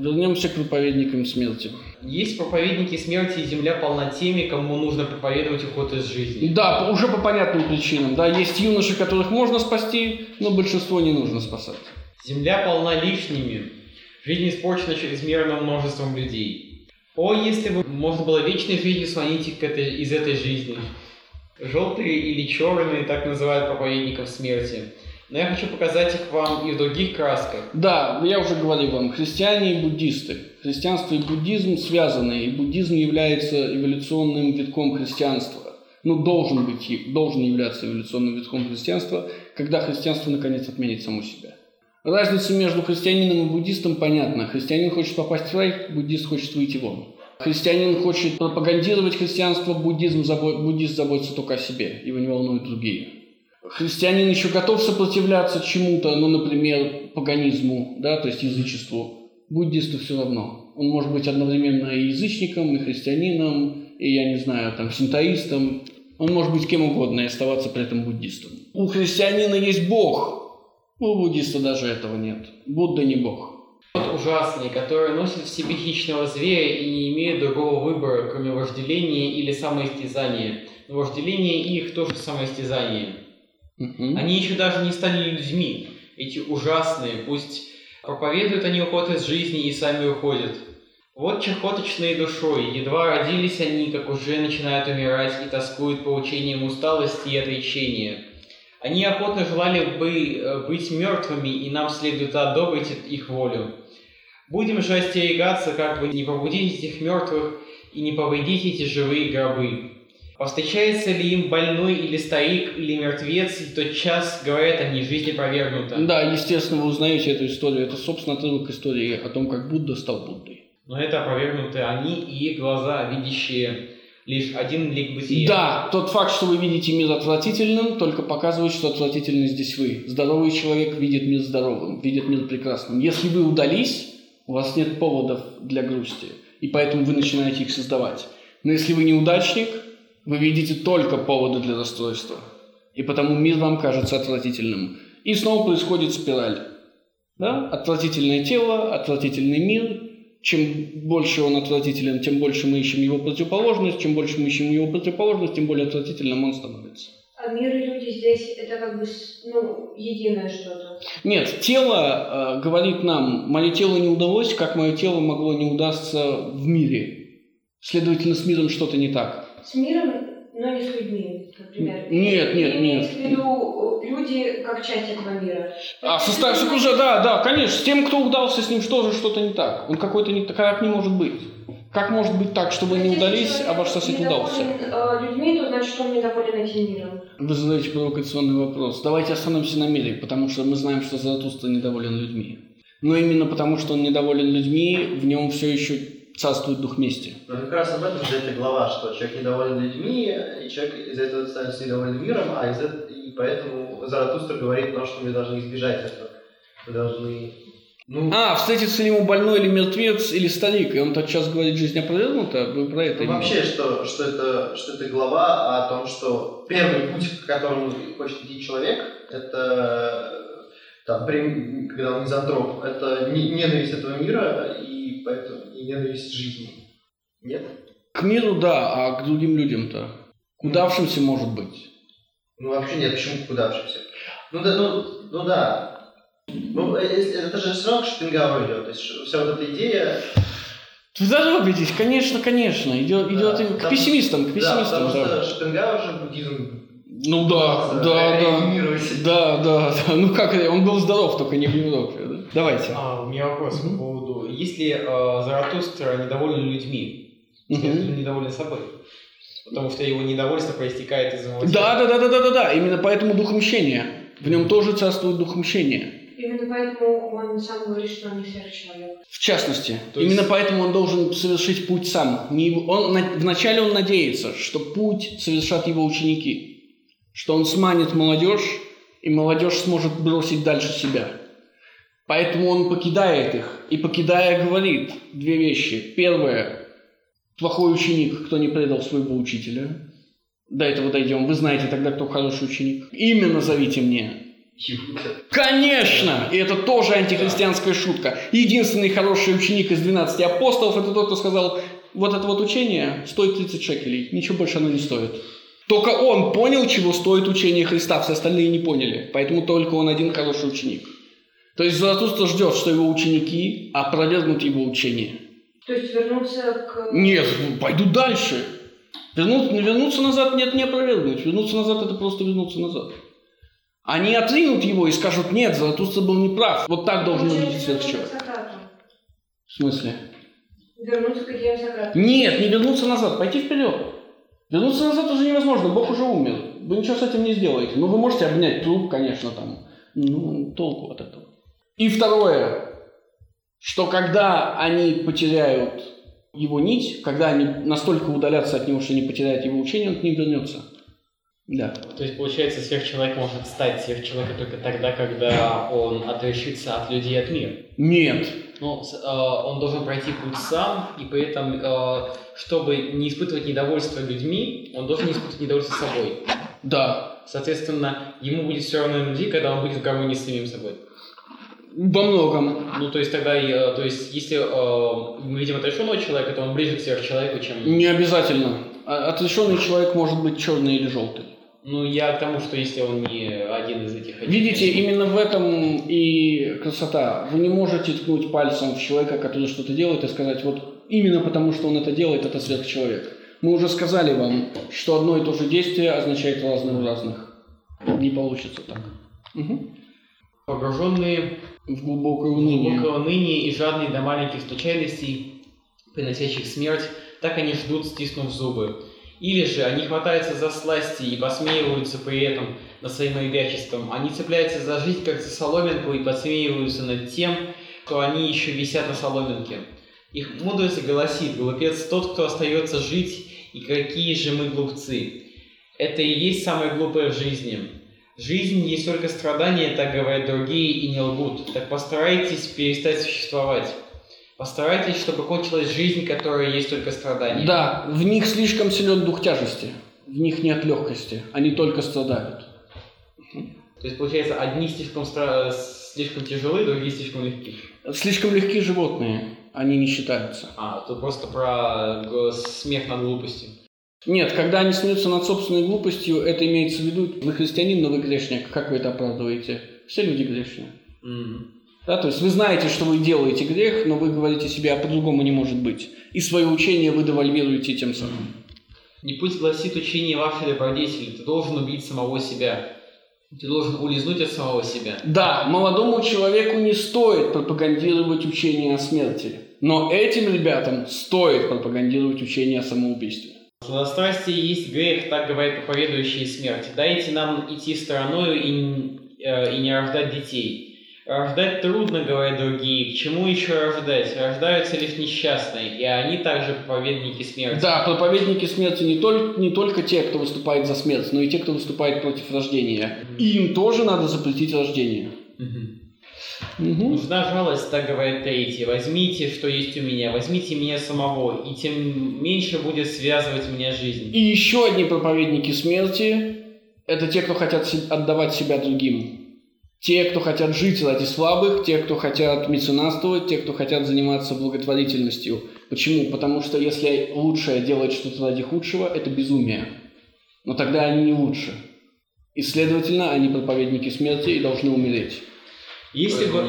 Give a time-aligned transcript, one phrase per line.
[0.00, 1.70] Вернемся к проповедникам смерти.
[2.02, 6.48] Есть проповедники смерти, и земля полна теми, кому нужно проповедовать уход из жизни.
[6.48, 8.14] Да, уже по понятным причинам.
[8.14, 11.76] Да, есть юноши, которых можно спасти, но большинство не нужно спасать.
[12.26, 13.72] Земля полна лишними.
[14.24, 16.88] Жизнь испорчена чрезмерным множеством людей.
[17.16, 20.78] О, если бы можно было вечной жизнью слонить к этой, из этой жизни.
[21.58, 24.84] Желтые или черные так называют проповедников смерти.
[25.30, 27.60] Но я хочу показать их вам и в других красках.
[27.72, 30.38] Да, я уже говорил вам, христиане и буддисты.
[30.62, 35.62] Христианство и буддизм связаны, и буддизм является эволюционным витком христианства.
[36.02, 41.54] Ну, должен быть, должен являться эволюционным витком христианства, когда христианство наконец отменит само себя.
[42.02, 44.48] Разница между христианином и буддистом понятна.
[44.48, 47.14] Христианин хочет попасть в рай, буддист хочет выйти вон.
[47.38, 50.24] Христианин хочет пропагандировать христианство, буддизм,
[50.64, 53.19] буддист заботится только о себе, его не волнуют другие
[53.68, 60.72] христианин еще готов сопротивляться чему-то, ну, например, паганизму, да, то есть язычеству, буддисту все равно.
[60.76, 65.82] Он может быть одновременно и язычником, и христианином, и, я не знаю, там, синтоистом.
[66.18, 68.52] Он может быть кем угодно и оставаться при этом буддистом.
[68.72, 70.40] У христианина есть Бог,
[70.98, 72.46] у буддиста даже этого нет.
[72.66, 73.56] Будда не Бог.
[73.94, 79.32] Вот ужасный, который носит в себе хищного зверя и не имеет другого выбора, кроме вожделения
[79.32, 80.66] или самоистязания.
[80.88, 83.14] Но вожделение их тоже самоистязание.
[83.80, 84.16] Угу.
[84.18, 85.88] Они еще даже не стали людьми.
[86.16, 87.70] Эти ужасные, пусть
[88.02, 90.54] проповедуют они уход из жизни и сами уходят.
[91.14, 97.30] Вот чехоточные душой, едва родились они, как уже начинают умирать и тоскуют по учениям усталости
[97.30, 98.24] и отречения.
[98.80, 103.74] Они охотно желали бы э, быть мертвыми, и нам следует одобрить их волю.
[104.48, 107.60] Будем же остерегаться, как бы не пробудить этих мертвых
[107.92, 109.89] и не повредить эти живые гробы.
[110.40, 115.98] Повстречается ли им больной или старик, или мертвец, и тот час говорят они, жизнь опровергнута.
[115.98, 117.86] Да, естественно, вы узнаете эту историю.
[117.86, 120.62] Это, собственно, отрывок истории о том, как Будда стал Буддой.
[120.86, 123.90] Но это опровергнуты они и их глаза, видящие
[124.24, 125.46] лишь один лик бытия.
[125.46, 130.04] Да, тот факт, что вы видите мир отвратительным, только показывает, что отвратительный здесь вы.
[130.06, 132.98] Здоровый человек видит мир здоровым, видит мир прекрасным.
[132.98, 134.14] Если вы удались,
[134.46, 136.28] у вас нет поводов для грусти,
[136.62, 138.26] и поэтому вы начинаете их создавать.
[138.64, 139.68] Но если вы неудачник,
[140.24, 142.36] вы видите только поводы для расстройства.
[142.94, 144.98] И потому мир вам кажется отвратительным.
[145.24, 146.68] И снова происходит спираль.
[147.38, 147.68] Да?
[147.68, 150.02] Отвратительное тело, отвратительный мир.
[150.42, 154.00] Чем больше он отвратителен, тем больше мы ищем его противоположность.
[154.00, 157.10] Чем больше мы ищем его противоположность, тем более отвратительным он становится.
[157.36, 159.06] А мир и люди здесь это как бы
[159.46, 161.00] ну, единое что-то?
[161.24, 166.36] Нет, тело э, говорит нам, мое тело не удалось, как мое тело могло не удастся
[166.52, 167.16] в мире.
[167.80, 170.12] Следовательно, с миром что-то не так с миром,
[170.54, 172.06] но не с людьми, например.
[172.10, 173.06] Нет, нет, нет.
[173.06, 175.72] в виду люди как часть этого мира.
[176.02, 177.78] А, составщик уже, да, да, конечно.
[177.78, 179.88] С тем, кто удался, с ним тоже что-то не так.
[179.88, 181.40] Он какой-то не так, как не может быть.
[181.92, 184.62] Как может быть так, чтобы не удались, а ваш сосед удался?
[184.62, 187.20] Э, людьми, то значит, он недоволен этим миром.
[187.38, 189.02] Вы задаете провокационный вопрос.
[189.02, 192.58] Давайте остановимся на мире, потому что мы знаем, что Заратустра недоволен людьми.
[193.02, 195.94] Но именно потому, что он недоволен людьми, в нем все еще
[196.36, 197.34] царствует дух мести.
[197.48, 201.24] Но как раз об этом же эта глава, что человек недоволен людьми, и человек из-за
[201.24, 205.30] этого становится недоволен миром, а из этого, и поэтому Заратустра говорит о том, что мы
[205.30, 206.28] должны избежать этого.
[206.86, 207.52] Мы должны
[208.12, 208.28] ну...
[208.34, 212.64] А, встретится ли ему больной или мертвец, или старик, и он тотчас говорит, жизнь опровергнута,
[212.74, 217.12] вы про это ну, Вообще, что, что, это, что это глава о том, что первый
[217.12, 218.98] путь, к которому хочет идти человек,
[219.30, 220.40] это
[221.06, 226.70] там, когда он мизантроп, это ненависть этого мира и поэтому и ненависть жизни.
[227.42, 227.62] Нет?
[228.12, 230.10] К миру да, а к другим людям-то?
[230.58, 231.90] К удавшимся может быть.
[232.58, 233.98] Ну вообще нет, почему к удавшимся?
[234.52, 236.14] Ну да, ну, ну да.
[236.48, 238.84] Ну, э, это же все равно к Шопенгауэру идет.
[238.84, 240.20] То есть вся вот эта идея
[241.18, 242.92] вы задумайтесь, конечно, конечно.
[242.92, 245.04] Идет, идет да, к пессимистам, к пессимистам.
[245.04, 245.42] Да, потому да.
[245.42, 246.80] что Шопенгауэр же буддизм
[247.22, 248.96] ну да, да, да.
[249.24, 250.14] Да, да, да.
[250.14, 252.20] Ну как, он был здоров, только не в Европе.
[252.24, 252.36] Да?
[252.54, 252.94] Давайте.
[252.96, 253.90] А, у меня вопрос mm-hmm.
[253.90, 254.19] по поводу,
[254.60, 258.08] если э, Заратустра недоволен людьми, mm-hmm.
[258.08, 258.80] он недоволен собой?
[259.64, 262.72] Потому что его недовольство проистекает из его Да, да, да, да, да, да, да.
[262.72, 264.06] Именно поэтому дух мщения.
[264.40, 266.14] В нем тоже царствует дух мщения.
[266.38, 269.18] Именно поэтому он сам говорит, что он не сверхчеловек.
[269.28, 269.98] В частности.
[270.14, 270.32] То есть...
[270.32, 272.48] Именно поэтому он должен совершить путь сам.
[272.50, 276.70] Не, он, вначале он надеется, что путь совершат его ученики
[277.32, 278.80] что он сманит молодежь,
[279.22, 281.39] и молодежь сможет бросить дальше себя.
[282.30, 286.14] Поэтому он покидает их, и покидая говорит две вещи.
[286.16, 286.86] Первое,
[287.58, 290.12] плохой ученик, кто не предал своего учителя.
[290.68, 291.48] До этого дойдем.
[291.48, 293.08] Вы знаете тогда, кто хороший ученик.
[293.10, 294.44] Имя назовите мне.
[295.50, 296.48] Конечно!
[296.52, 298.38] И это тоже антихристианская шутка.
[298.52, 301.80] Единственный хороший ученик из 12 апостолов это тот, кто сказал,
[302.14, 305.32] вот это вот учение стоит 30 шекелей, ничего больше оно не стоит.
[305.88, 309.28] Только он понял, чего стоит учение Христа, все остальные не поняли.
[309.32, 311.02] Поэтому только он один хороший ученик.
[311.80, 315.40] То есть Заратустра ждет, что его ученики опровергнут его учение.
[315.86, 317.08] То есть вернуться к...
[317.10, 317.46] Нет,
[317.80, 318.62] пойду дальше.
[319.34, 321.42] Вернуться, вернуться назад нет, не опровергнуть.
[321.46, 323.12] Вернуться назад– это просто вернуться назад.
[324.02, 326.86] Они отринут его и скажут, нет, Заратустра был неправ.
[326.86, 328.28] Вот так должен видеть сверхчеловек.
[329.66, 330.16] В смысле?
[330.98, 332.18] Вернуться к Сократа.
[332.18, 333.94] Нет, не вернуться назад, пойти вперед.
[334.68, 336.56] Вернуться назад уже невозможно, Бог уже умер.
[336.82, 337.94] Вы ничего с этим не сделаете.
[337.96, 339.86] Ну, вы можете обнять труп, конечно, там.
[340.14, 341.44] Ну, толку от этого.
[342.00, 342.94] И второе,
[343.78, 346.02] что когда они потеряют
[346.54, 350.22] его нить, когда они настолько удалятся от него, что не потеряют его учение, он к
[350.22, 350.78] ним вернется.
[351.66, 351.88] Да.
[352.16, 357.50] То есть, получается, сверхчеловек может стать сверхчеловеком только тогда, когда он отрешится от людей, от
[357.50, 357.72] мира?
[357.98, 358.48] Нет.
[358.80, 364.20] Ну, э, он должен пройти путь сам, и при этом, э, чтобы не испытывать недовольство
[364.20, 366.44] людьми, он должен не испытывать недовольство собой.
[366.82, 367.42] Да.
[367.46, 370.94] Соответственно, ему будет все равно людей, когда он будет в гармонии с самим собой.
[371.96, 372.86] Во многом.
[373.00, 376.74] Ну, то есть тогда, э, то есть, если э, мы видим отрешенного человека, то он
[376.74, 377.84] ближе к сверхчеловеку, чем...
[377.84, 378.78] Не обязательно.
[379.06, 381.44] А, отрешенный человек может быть черный или желтый.
[381.82, 384.40] Ну, я к тому, что если он не один из этих...
[384.42, 387.48] Видите, именно в этом и красота.
[387.50, 391.72] Вы не можете ткнуть пальцем в человека, который что-то делает, и сказать, вот именно потому,
[391.72, 393.36] что он это делает, это сверхчеловек.
[393.62, 397.56] Мы уже сказали вам, что одно и то же действие означает разное у разных.
[398.06, 399.00] Не получится так.
[399.54, 399.90] Угу.
[400.66, 401.58] Погруженные
[401.94, 402.98] в глубокое уныние.
[402.98, 405.62] глубокое уныние и жадные до маленьких случайностей,
[406.14, 407.08] приносящих смерть,
[407.40, 409.04] так они ждут, стиснув зубы.
[409.40, 414.12] Или же они хватаются за сласти и посмеиваются при этом над своим ребячеством.
[414.12, 417.56] Они цепляются за жизнь, как за соломинку, и посмеиваются над тем,
[418.04, 419.78] что они еще висят на соломинке.
[420.32, 425.44] Их мудрость гласит, глупец тот, кто остается жить, и какие же мы глупцы.
[425.96, 427.88] Это и есть самое глупое в жизни.
[428.40, 431.74] Жизнь есть только страдания, так говорят другие, и не лгут.
[431.74, 433.94] Так постарайтесь перестать существовать.
[434.56, 437.66] Постарайтесь, чтобы кончилась жизнь, которая есть только страдания.
[437.66, 439.88] Да, в них слишком силен дух тяжести.
[440.26, 441.42] В них нет легкости.
[441.52, 442.66] Они только страдают.
[443.52, 445.70] То есть, получается, одни слишком, стра...
[445.70, 447.74] слишком тяжелые, другие слишком легкие.
[448.14, 449.58] Слишком легкие животные.
[449.74, 450.70] Они не считаются.
[450.78, 452.22] А, тут просто про
[452.52, 453.68] смех над глупостью.
[454.26, 458.18] Нет, когда они смеются над собственной глупостью, это имеется в виду, вы христианин, но вы
[458.18, 458.68] грешник.
[458.70, 459.80] Как вы это оправдываете?
[460.08, 460.88] Все люди грешные.
[461.24, 461.80] Mm.
[462.06, 465.42] Да, то есть вы знаете, что вы делаете грех, но вы говорите себе, а по-другому
[465.42, 466.10] не может быть.
[466.32, 468.54] И свое учение вы девальвируете тем самым.
[469.22, 472.96] Не пусть гласит учение вашей добродетели, ты должен убить самого себя.
[473.58, 475.18] Ты должен улизнуть от самого себя.
[475.24, 479.56] Да, молодому человеку не стоит пропагандировать учение о смерти.
[479.80, 483.59] Но этим ребятам стоит пропагандировать учение о самоубийстве.
[483.82, 486.88] Сладострастие есть грех, так говорят проповедующие смерть.
[486.96, 490.98] Дайте нам идти стороною и, э, и не рождать детей.
[491.24, 493.14] Рождать трудно, говорят другие.
[493.14, 494.36] К чему еще рождать?
[494.38, 497.80] Рождаются лишь несчастные, и они также проповедники смерти.
[497.80, 501.58] Да, проповедники смерти не только, не только те, кто выступает за смерть, но и те,
[501.58, 503.20] кто выступает против рождения.
[503.38, 505.30] И им тоже надо запретить рождение.
[506.78, 507.10] Угу.
[507.10, 508.84] Нужна жалость, так говорит третий.
[508.84, 514.34] Возьмите, что есть у меня, возьмите меня самого, и тем меньше будет связывать меня жизнь.
[514.34, 516.56] И еще одни проповедники смерти–
[517.06, 519.40] это те, кто хотят отдавать себя другим.
[520.00, 525.62] Те, кто хотят жить ради слабых, те, кто хотят меценатствовать, те, кто хотят заниматься благотворительностью.
[525.90, 526.30] Почему?
[526.30, 529.88] Потому что если лучшее делает что-то ради худшего, это безумие.
[530.64, 531.72] Но тогда они не лучше.
[532.54, 535.42] И, следовательно, они проповедники смерти и должны умереть.
[536.12, 536.64] Если бы...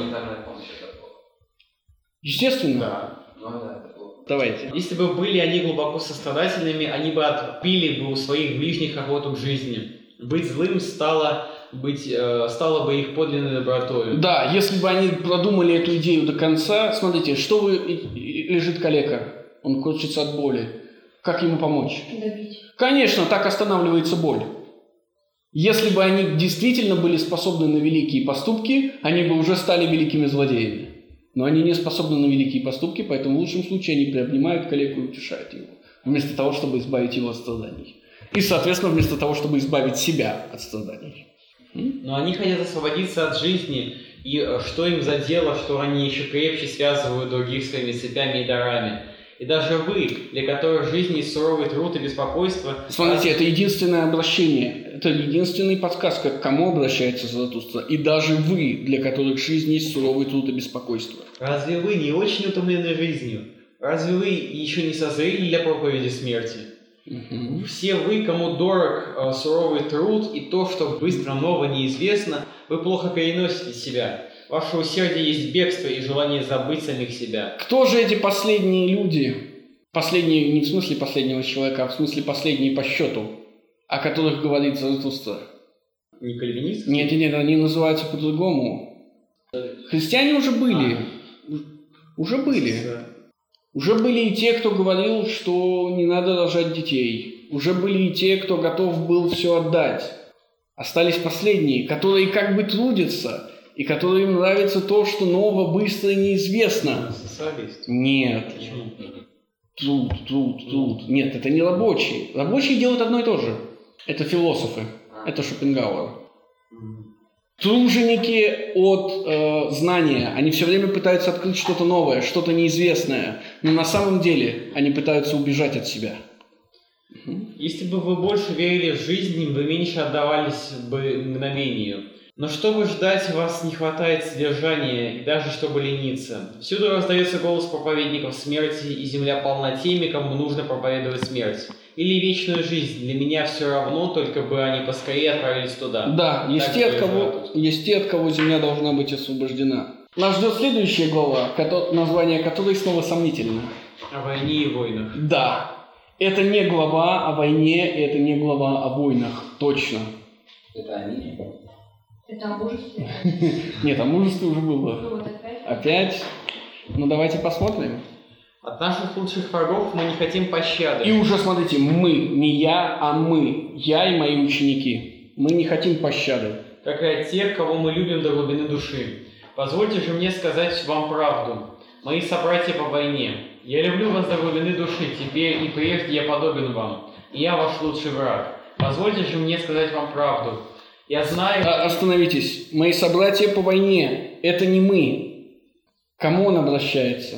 [2.22, 2.80] Естественно.
[2.80, 3.26] Да.
[3.40, 3.92] Ну, да,
[4.28, 4.72] Давайте.
[4.74, 9.38] Если бы были они глубоко сострадательными, они бы отпили бы у своих ближних охоту к
[9.38, 9.98] жизни.
[10.22, 14.18] Быть злым стало, быть, э, стало бы их подлинной добротой.
[14.18, 17.74] Да, если бы они продумали эту идею до конца, смотрите, что вы
[18.14, 19.34] лежит калека,
[19.64, 20.82] он корчится от боли.
[21.24, 22.04] Как ему помочь?
[22.12, 22.62] Добить.
[22.78, 24.44] Конечно, так останавливается боль.
[25.54, 30.92] Если бы они действительно были способны на великие поступки, они бы уже стали великими злодеями.
[31.36, 35.04] Но они не способны на великие поступки, поэтому в лучшем случае они приобнимают коллегу и
[35.06, 35.68] утешают его,
[36.06, 37.98] вместо того, чтобы избавить его от страданий.
[38.34, 41.28] И, соответственно, вместо того, чтобы избавить себя от страданий.
[41.74, 46.24] Но они хотят освободиться от жизни, и э, что им за дело, что они еще
[46.24, 49.02] крепче связывают других своими цепями и дарами.
[49.40, 52.86] И даже вы, для которых жизнь и суровый труд и беспокойство...
[52.90, 57.80] Смотрите, это единственное обращение Это единственный подсказ, как к кому обращается Золотуство.
[57.80, 61.26] И даже вы, для которых жизнь есть суровый труд и беспокойство.
[61.40, 63.46] Разве вы не очень утомлены жизнью?
[63.80, 66.58] Разве вы еще не созрели для проповеди смерти?
[67.08, 67.66] Угу.
[67.66, 73.10] Все вы, кому дорог э, суровый труд и то, что быстро, ново, неизвестно, вы плохо
[73.10, 74.26] переносите себя.
[74.50, 77.58] Ваше усердие есть бегство и желание забыть самих себя.
[77.60, 79.36] Кто же эти последние люди?
[79.92, 83.41] Последние не в смысле последнего человека, а в смысле последние по счету,
[83.92, 85.38] о которых говорит Заратустра.
[86.22, 86.88] Не кальвинист?
[86.88, 89.06] Нет, нет, они называются по-другому.
[89.90, 90.98] Христиане уже были.
[92.16, 92.74] Уже были.
[93.74, 97.50] Уже были и те, кто говорил, что не надо рожать детей.
[97.52, 100.10] Уже были и те, кто готов был все отдать.
[100.78, 107.12] Остались последние, которые как бы трудятся, и которым нравится то, что ново, быстро и неизвестно.
[107.12, 107.90] Социалист.
[107.90, 108.54] Нет.
[108.56, 108.84] Почему?
[109.76, 111.10] Труд, труд, труд.
[111.10, 112.28] Нет, это не рабочие.
[112.36, 113.54] Рабочие делают одно и то же.
[114.08, 114.82] Это философы.
[115.26, 116.22] Это Шопенгауэр.
[117.62, 120.34] Труженики от э, знания.
[120.36, 123.44] Они все время пытаются открыть что-то новое, что-то неизвестное.
[123.62, 126.16] Но на самом деле они пытаются убежать от себя.
[127.56, 132.06] Если бы вы больше верили в жизнь, вы меньше отдавались бы мгновению.
[132.36, 136.56] Но чтобы ждать, вас не хватает содержания, и даже чтобы лениться.
[136.62, 141.68] Всюду раздается голос проповедников смерти, и земля полна теми, кому нужно проповедовать смерть.
[142.02, 143.06] Или вечную жизнь.
[143.06, 146.08] Для меня все равно, только бы они поскорее отправились туда.
[146.08, 149.98] Да, есть те, от кого, есть те, от кого земля должна быть освобождена.
[150.16, 151.50] Нас ждет следующая глава,
[151.92, 153.62] название которой снова сомнительно.
[154.12, 155.14] О войне и войнах.
[155.16, 155.76] Да,
[156.18, 160.00] это не глава о войне, это не глава о войнах, точно.
[160.74, 161.38] Это они.
[162.28, 163.08] Это о мужестве.
[163.84, 165.02] Нет, о мужестве уже было.
[165.02, 165.24] Ну.
[165.68, 166.20] Опять?
[166.90, 168.02] Ну давайте посмотрим.
[168.64, 171.04] От наших лучших врагов мы не хотим пощады.
[171.04, 175.34] И уже смотрите, мы, не я, а мы, я и мои ученики.
[175.36, 176.58] Мы не хотим пощады.
[176.84, 179.24] как и от тех, кого мы любим до глубины души.
[179.56, 181.72] Позвольте же мне сказать вам правду.
[182.04, 186.74] Мои собратья по войне, я люблю вас до глубины души, теперь и прежде я подобен
[186.74, 188.60] вам, и я ваш лучший враг.
[188.78, 190.62] Позвольте же мне сказать вам правду.
[191.08, 191.64] Я знаю...
[191.66, 192.72] А, остановитесь.
[192.72, 195.48] Мои собратья по войне– это не мы.
[196.18, 197.38] Кому он обращается?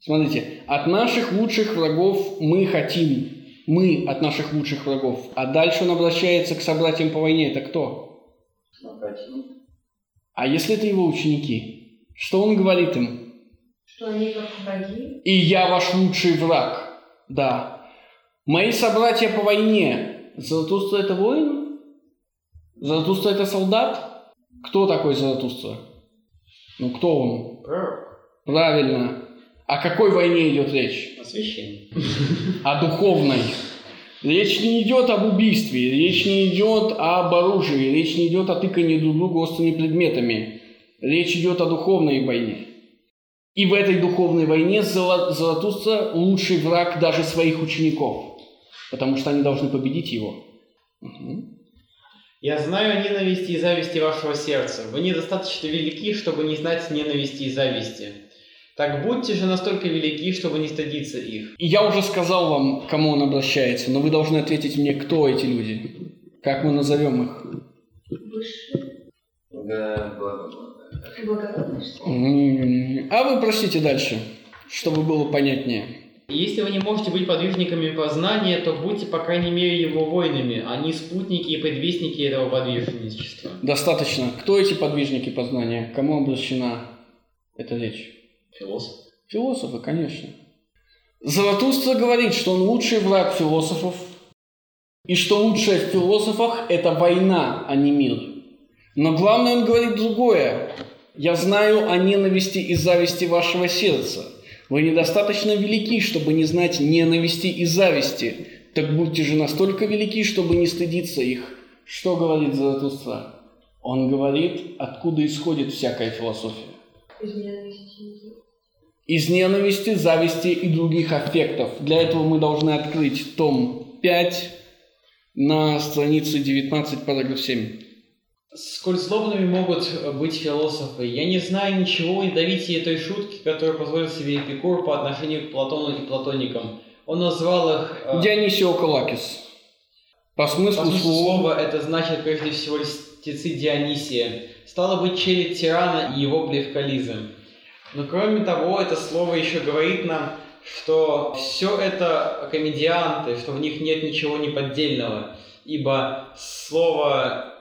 [0.00, 3.30] Смотрите, от наших лучших врагов мы хотим.
[3.66, 5.30] Мы от наших лучших врагов.
[5.34, 7.52] А дальше он обращается к собратьям по войне.
[7.52, 8.34] Это кто?
[10.34, 12.06] А если это его ученики?
[12.14, 13.34] Что он говорит им?
[13.84, 15.20] Что они как враги.
[15.24, 17.00] И я ваш лучший враг.
[17.28, 17.86] Да.
[18.46, 20.32] Мои собратья по войне.
[20.36, 21.80] Заратустра это воин?
[22.76, 24.32] Заратустра это солдат?
[24.64, 25.76] Кто такой Заратустра?
[26.78, 27.62] Ну кто он?
[28.44, 29.27] Правильно.
[29.68, 31.18] О какой войне идет речь?
[31.20, 31.88] Освящение.
[32.64, 33.42] О духовной.
[34.22, 38.98] Речь не идет об убийстве, речь не идет об оружии, речь не идет о тыкании
[38.98, 40.62] друг друга острыми предметами.
[41.02, 42.66] Речь идет о духовной войне.
[43.54, 48.40] И в этой духовной войне Заратустра лучший враг даже своих учеников,
[48.90, 50.46] потому что они должны победить его.
[51.02, 51.58] Мгм.
[52.40, 54.84] Я знаю о ненависти и зависти вашего сердца.
[54.90, 58.12] Вы недостаточно велики, чтобы не знать ненависти и зависти.
[58.78, 61.56] Так будьте же настолько велики, чтобы не стыдиться их.
[61.58, 65.28] И я уже сказал вам, к кому он обращается, но вы должны ответить мне, кто
[65.28, 67.44] эти люди, как мы назовем их.
[68.08, 69.10] Высшие.
[73.10, 74.20] А вы прочтите дальше,
[74.70, 75.84] чтобы было понятнее.
[76.28, 80.76] Если вы не можете быть подвижниками познания, то будьте, по крайней мере, его воинами, а
[80.76, 83.50] не спутники и предвестники этого подвижничества.
[83.60, 84.30] Достаточно.
[84.40, 85.92] Кто эти подвижники познания?
[85.96, 86.82] Кому обращена
[87.56, 88.17] эта речь?
[88.58, 88.94] Философ.
[89.28, 90.28] Философы, конечно.
[91.20, 93.94] Заратустра говорит, что он лучший враг философов,
[95.06, 98.20] и что лучшее в философах– это война, а не мир.
[98.94, 100.72] Но главное, он говорит другое.
[101.16, 104.24] «Я знаю о ненависти и зависти вашего сердца.
[104.68, 108.46] Вы недостаточно велики, чтобы не знать ненависти и зависти.
[108.74, 111.58] Так будьте же настолько велики, чтобы не стыдиться их».
[111.84, 113.34] Что говорит Заратустра?
[113.82, 116.66] Он говорит, откуда исходит всякая философия
[117.22, 117.88] Из ненависти.
[119.08, 121.70] Из ненависти, зависти и других аффектов.
[121.80, 124.50] Для этого мы должны открыть том 5
[125.34, 127.80] на странице 19, параграф 7.
[128.54, 134.36] Сколь злобными могут быть философы, я не знаю ничего ядовитее той шутки, которую позволил себе
[134.36, 136.80] Эпикур по отношению к Платону и платоникам.
[137.06, 138.02] Он назвал их...
[138.04, 139.44] э, Дионисио Калакис.
[140.34, 144.48] По По смыслу смыслу слова слова это значит прежде всего льстецы Дионисия.
[144.66, 147.30] Стало быть, челядь тирана и его плевкализм.
[147.94, 150.32] Но кроме того, это слово еще говорит нам,
[150.64, 155.36] что все это комедианты, что в них нет ничего неподдельного.
[155.64, 157.54] ибо слово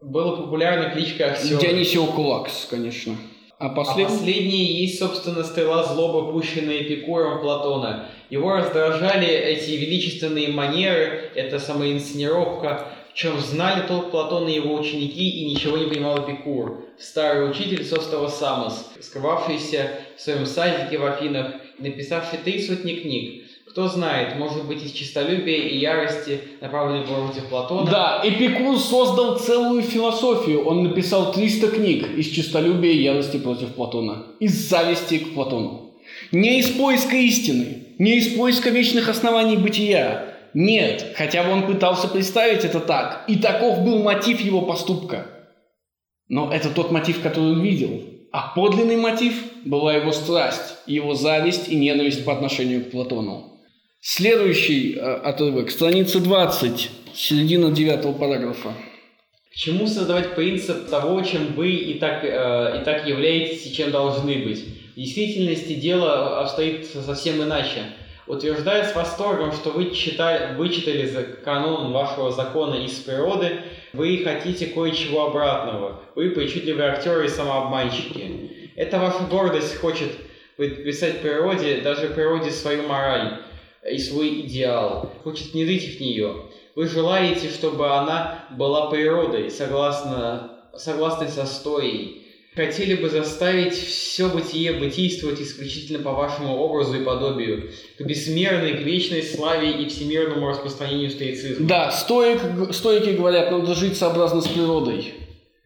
[0.00, 1.60] было популярно кличка актера.
[1.60, 3.16] Дионисио Кулакс, конечно.
[3.58, 4.06] А, послед...
[4.06, 8.06] а последний есть, собственно, стрела злоба, пущенная Эпикуром Платона.
[8.28, 15.46] Его раздражали эти величественные манеры, эта самоинсценировка, чем знали толк Платона и его ученики, и
[15.46, 22.38] ничего не понимал Эпикур, старый учитель Состава Самос, скрывавшийся в своем садике в Афинах, написавший
[22.44, 27.90] три сотни книг, кто знает, может быть, из честолюбия и ярости, направленной против Платона.
[27.90, 30.64] Да, Эпикур создал целую философию.
[30.66, 34.26] Он написал 300 книг из честолюбия и ярости против Платона.
[34.40, 35.94] Из зависти к Платону.
[36.32, 40.35] Не из поиска истины, не из поиска вечных оснований бытия.
[40.58, 43.24] Нет, хотя бы он пытался представить это так.
[43.28, 45.26] И таков был мотив его поступка.
[46.28, 48.02] Но это тот мотив, который он видел.
[48.32, 49.34] А подлинный мотив
[49.66, 53.60] была его страсть, его зависть и ненависть по отношению к Платону.
[54.00, 58.72] Следующий э, отрывок, страница 20, середина девятого параграфа.
[59.52, 63.90] К чему создавать принцип того, чем вы и так, э, и так являетесь и чем
[63.90, 64.64] должны быть?
[64.94, 67.82] В действительности дело обстоит совсем иначе.
[68.26, 71.06] Утверждая с восторгом, что вы читали, вычитали
[71.44, 73.60] канон вашего закона из природы,
[73.92, 76.02] вы хотите кое-чего обратного.
[76.16, 78.72] Вы причудливые актеры и самообманщики.
[78.74, 80.10] Это ваша гордость хочет
[80.56, 83.38] писать природе, даже природе свою мораль
[83.88, 86.46] и свой идеал, хочет внедрить в нее.
[86.74, 92.25] Вы желаете, чтобы она была природой, согласно, согласной со стоей.
[92.56, 98.80] Хотели бы заставить все бытие бытийствовать исключительно по вашему образу и подобию, к бессмерной, к
[98.80, 101.68] вечной славе и всемирному распространению стоицизма.
[101.68, 102.40] Да, стоик,
[102.72, 105.12] стоики говорят, надо жить сообразно с природой.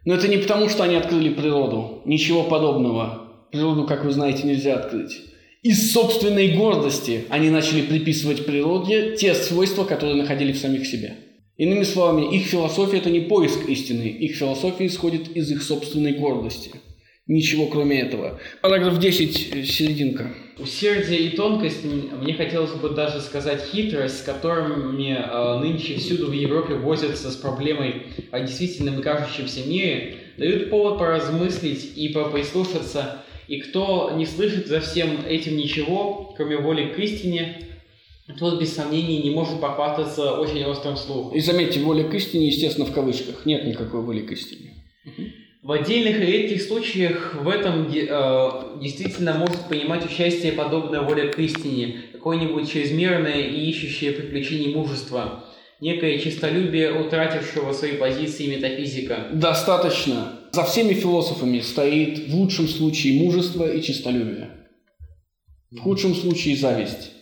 [0.04, 2.02] Но это не потому, что они открыли природу.
[2.06, 3.28] Ничего подобного.
[3.52, 5.16] Природу, как вы знаете, нельзя открыть.
[5.62, 11.18] Из собственной гордости они начали приписывать природе те свойства, которые находили в самих себе.
[11.60, 16.70] Иными словами, их философия– это не поиск истины, их философия исходит из их собственной гордости.
[17.26, 18.40] Ничего кроме этого.
[18.62, 20.32] Параграф 10, серединка.
[20.58, 26.32] Усердие и тонкость, мне хотелось бы даже сказать хитрость, с которыми э, нынче всюду в
[26.32, 33.60] Европе возятся с проблемой о действительном и кажущемся мире, дают повод поразмыслить и поприслушаться и
[33.60, 37.66] кто не слышит за всем этим ничего, кроме воли к истине,
[38.38, 41.36] тот без сомнений не может похвастаться очень острым слухом.
[41.36, 43.46] И заметьте, воля к истине, естественно, в кавычках.
[43.46, 44.74] Нет никакой воли к истине.
[45.62, 51.38] В отдельных и редких случаях в этом э, действительно может понимать участие подобная воля к
[51.38, 55.44] истине, какое-нибудь чрезмерное и ищущее приключений мужество,
[55.80, 59.28] некое честолюбие утратившего свои позиции метафизика.
[59.34, 64.50] Достаточно за всеми философами стоит в лучшем случае мужество и честолюбие.
[65.70, 67.12] В худшем случае зависть.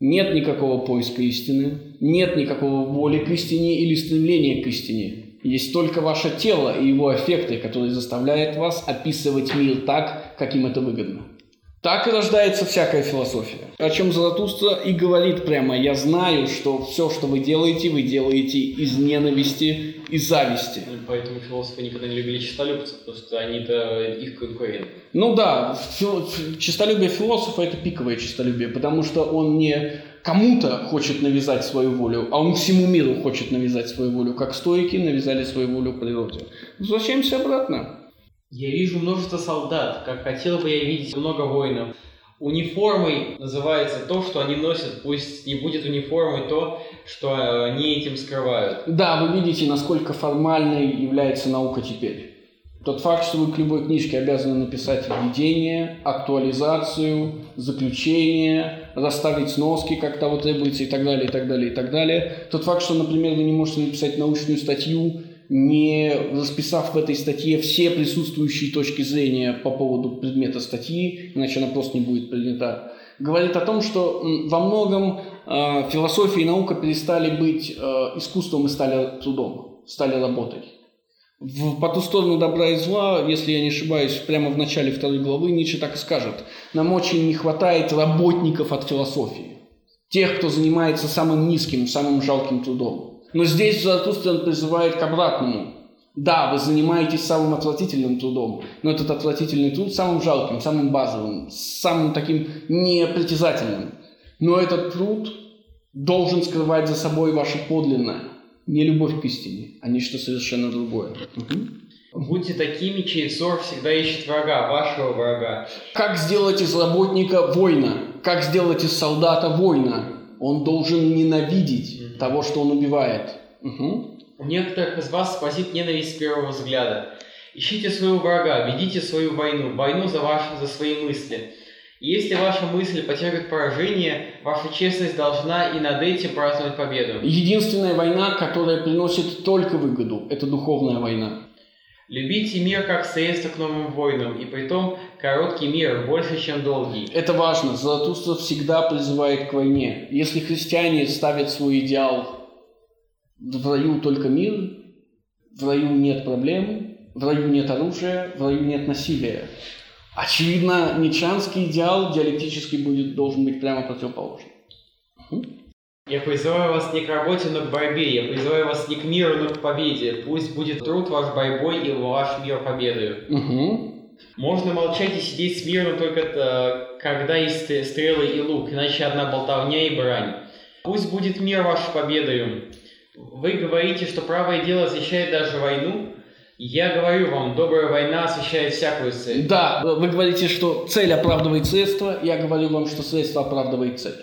[0.00, 5.24] Нет никакого поиска истины, нет никакого воли к истине или стремления к истине.
[5.42, 10.66] Есть только ваше тело и его эффекты, которые заставляют вас описывать мир так, как им
[10.66, 11.22] это выгодно.
[11.80, 13.68] Так и рождается всякая философия.
[13.78, 18.58] О чем Заратустра и говорит прямо, я знаю, что все, что вы делаете, вы делаете
[18.58, 20.82] из ненависти и зависти.
[20.90, 24.88] Ну, поэтому философы никогда не любили честолюбцев, потому что они-то их конкуренты.
[25.12, 25.78] Ну да,
[26.58, 32.40] честолюбие философа это пиковое честолюбие, потому что он не кому-то хочет навязать свою волю, а
[32.40, 36.40] он всему миру хочет навязать свою волю, как стойки навязали свою волю природе.
[36.80, 37.97] Возвращаемся обратно.
[38.50, 41.94] Я вижу множество солдат, как хотел бы я видеть много воинов.
[42.40, 48.84] Униформой называется то, что они носят, пусть не будет униформой то, что они этим скрывают.
[48.86, 52.36] Да, вы видите, насколько формальной является наука теперь.
[52.86, 60.18] Тот факт, что вы к любой книжке обязаны написать введение, актуализацию, заключение, расставить сноски, как
[60.18, 62.46] того требуется и так далее, и так далее, и так далее.
[62.50, 67.60] Тот факт, что, например, вы не можете написать научную статью, не расписав в этой статье
[67.60, 73.56] все присутствующие точки зрения по поводу предмета статьи, иначе она просто не будет принята, говорит
[73.56, 77.82] о том, что во многом э, философия и наука перестали быть э,
[78.16, 80.62] искусством и стали трудом, стали работой.
[81.40, 85.20] В «По ту сторону добра и зла», если я не ошибаюсь, прямо в начале второй
[85.20, 89.58] главы Ницше так и скажет, нам очень не хватает работников от философии,
[90.08, 93.07] тех, кто занимается самым низким, самым жалким трудом.
[93.32, 95.74] Но здесь Заратустра призывает к обратному.
[96.16, 102.12] Да, вы занимаетесь самым отвратительным трудом, но этот отвратительный труд самым жалким, самым базовым, самым
[102.12, 103.94] таким непритязательным.
[104.40, 105.32] Но этот труд
[105.92, 108.22] должен скрывать за собой ваше подлинное,
[108.66, 111.12] не любовь к истине, а нечто совершенно другое.
[111.36, 112.24] Угу.
[112.26, 115.68] Будьте такими, чей взор всегда ищет врага, вашего врага.
[115.94, 117.94] Как сделать из работника воина?
[118.24, 120.17] Как сделать из солдата воина?
[120.40, 123.30] Он должен ненавидеть того, что он убивает.
[123.62, 124.18] Угу.
[124.38, 127.14] У некоторых из вас спасит ненависть с первого взгляда.
[127.54, 131.54] Ищите своего врага, ведите свою войну, войну за, ваши, за свои мысли.
[132.00, 137.18] И если ваша мысль потерпит поражение, ваша честность должна и над этим праздновать победу.
[137.26, 141.47] Единственная война, которая приносит только выгоду, это духовная война.
[142.08, 147.06] Любите мир как средство к новым войнам, и притом короткий мир больше, чем долгий.
[147.12, 147.76] Это важно.
[147.76, 150.08] Золотуство всегда призывает к войне.
[150.10, 152.48] Если христиане ставят свой идеал
[153.38, 154.78] в раю только мир,
[155.54, 159.44] в раю нет проблем, в раю нет оружия, в раю нет насилия.
[160.16, 164.50] Очевидно, ницшанский идеал диалектически будет, должен быть прямо противоположным.
[166.08, 168.08] Я призываю вас не к работе, но к борьбе.
[168.10, 170.22] Я призываю вас не к миру, но к победе.
[170.24, 173.24] Пусть будет труд ваш борьбой и ваш мир победою.
[173.28, 173.94] Угу.
[174.36, 179.86] Можно молчать и сидеть смирно только -то, когда есть стрелы и лук, иначе одна болтовня
[179.86, 180.34] и брань.
[180.82, 182.72] Пусть будет мир ваш победою.
[183.16, 186.14] Вы говорите, что правое дело освещает даже войну.
[186.56, 189.46] Я говорю вам, добрая война освещает всякую цель.
[189.46, 192.18] Да, вы говорите, что цель оправдывает средства.
[192.22, 194.16] Я говорю вам, что средство оправдывает цель.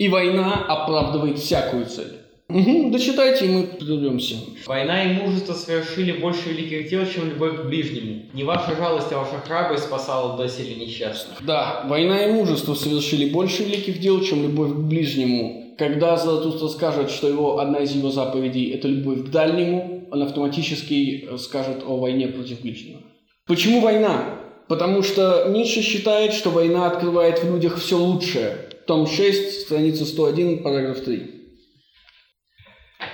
[0.00, 2.20] И война оправдывает всякую цель.
[2.48, 4.36] Угу, дочитайте, и мы прервемся.
[4.64, 8.22] Война и мужество совершили больше великих дел, чем любовь к ближнему.
[8.32, 11.44] Не ваша жалость, а ваша храбрость спасала доселе несчастных.
[11.44, 15.74] Да, война и мужество совершили больше великих дел, чем любовь к ближнему.
[15.76, 21.28] Когда Золотуство скажет, что его, одна из его заповедей– это любовь к дальнему, он автоматически
[21.36, 23.00] скажет о войне против ближнего.
[23.46, 24.40] Почему война?
[24.66, 30.62] Потому что Ницше считает, что война открывает в людях все лучшее– том 6, страница 101,
[30.62, 31.40] параграф 3.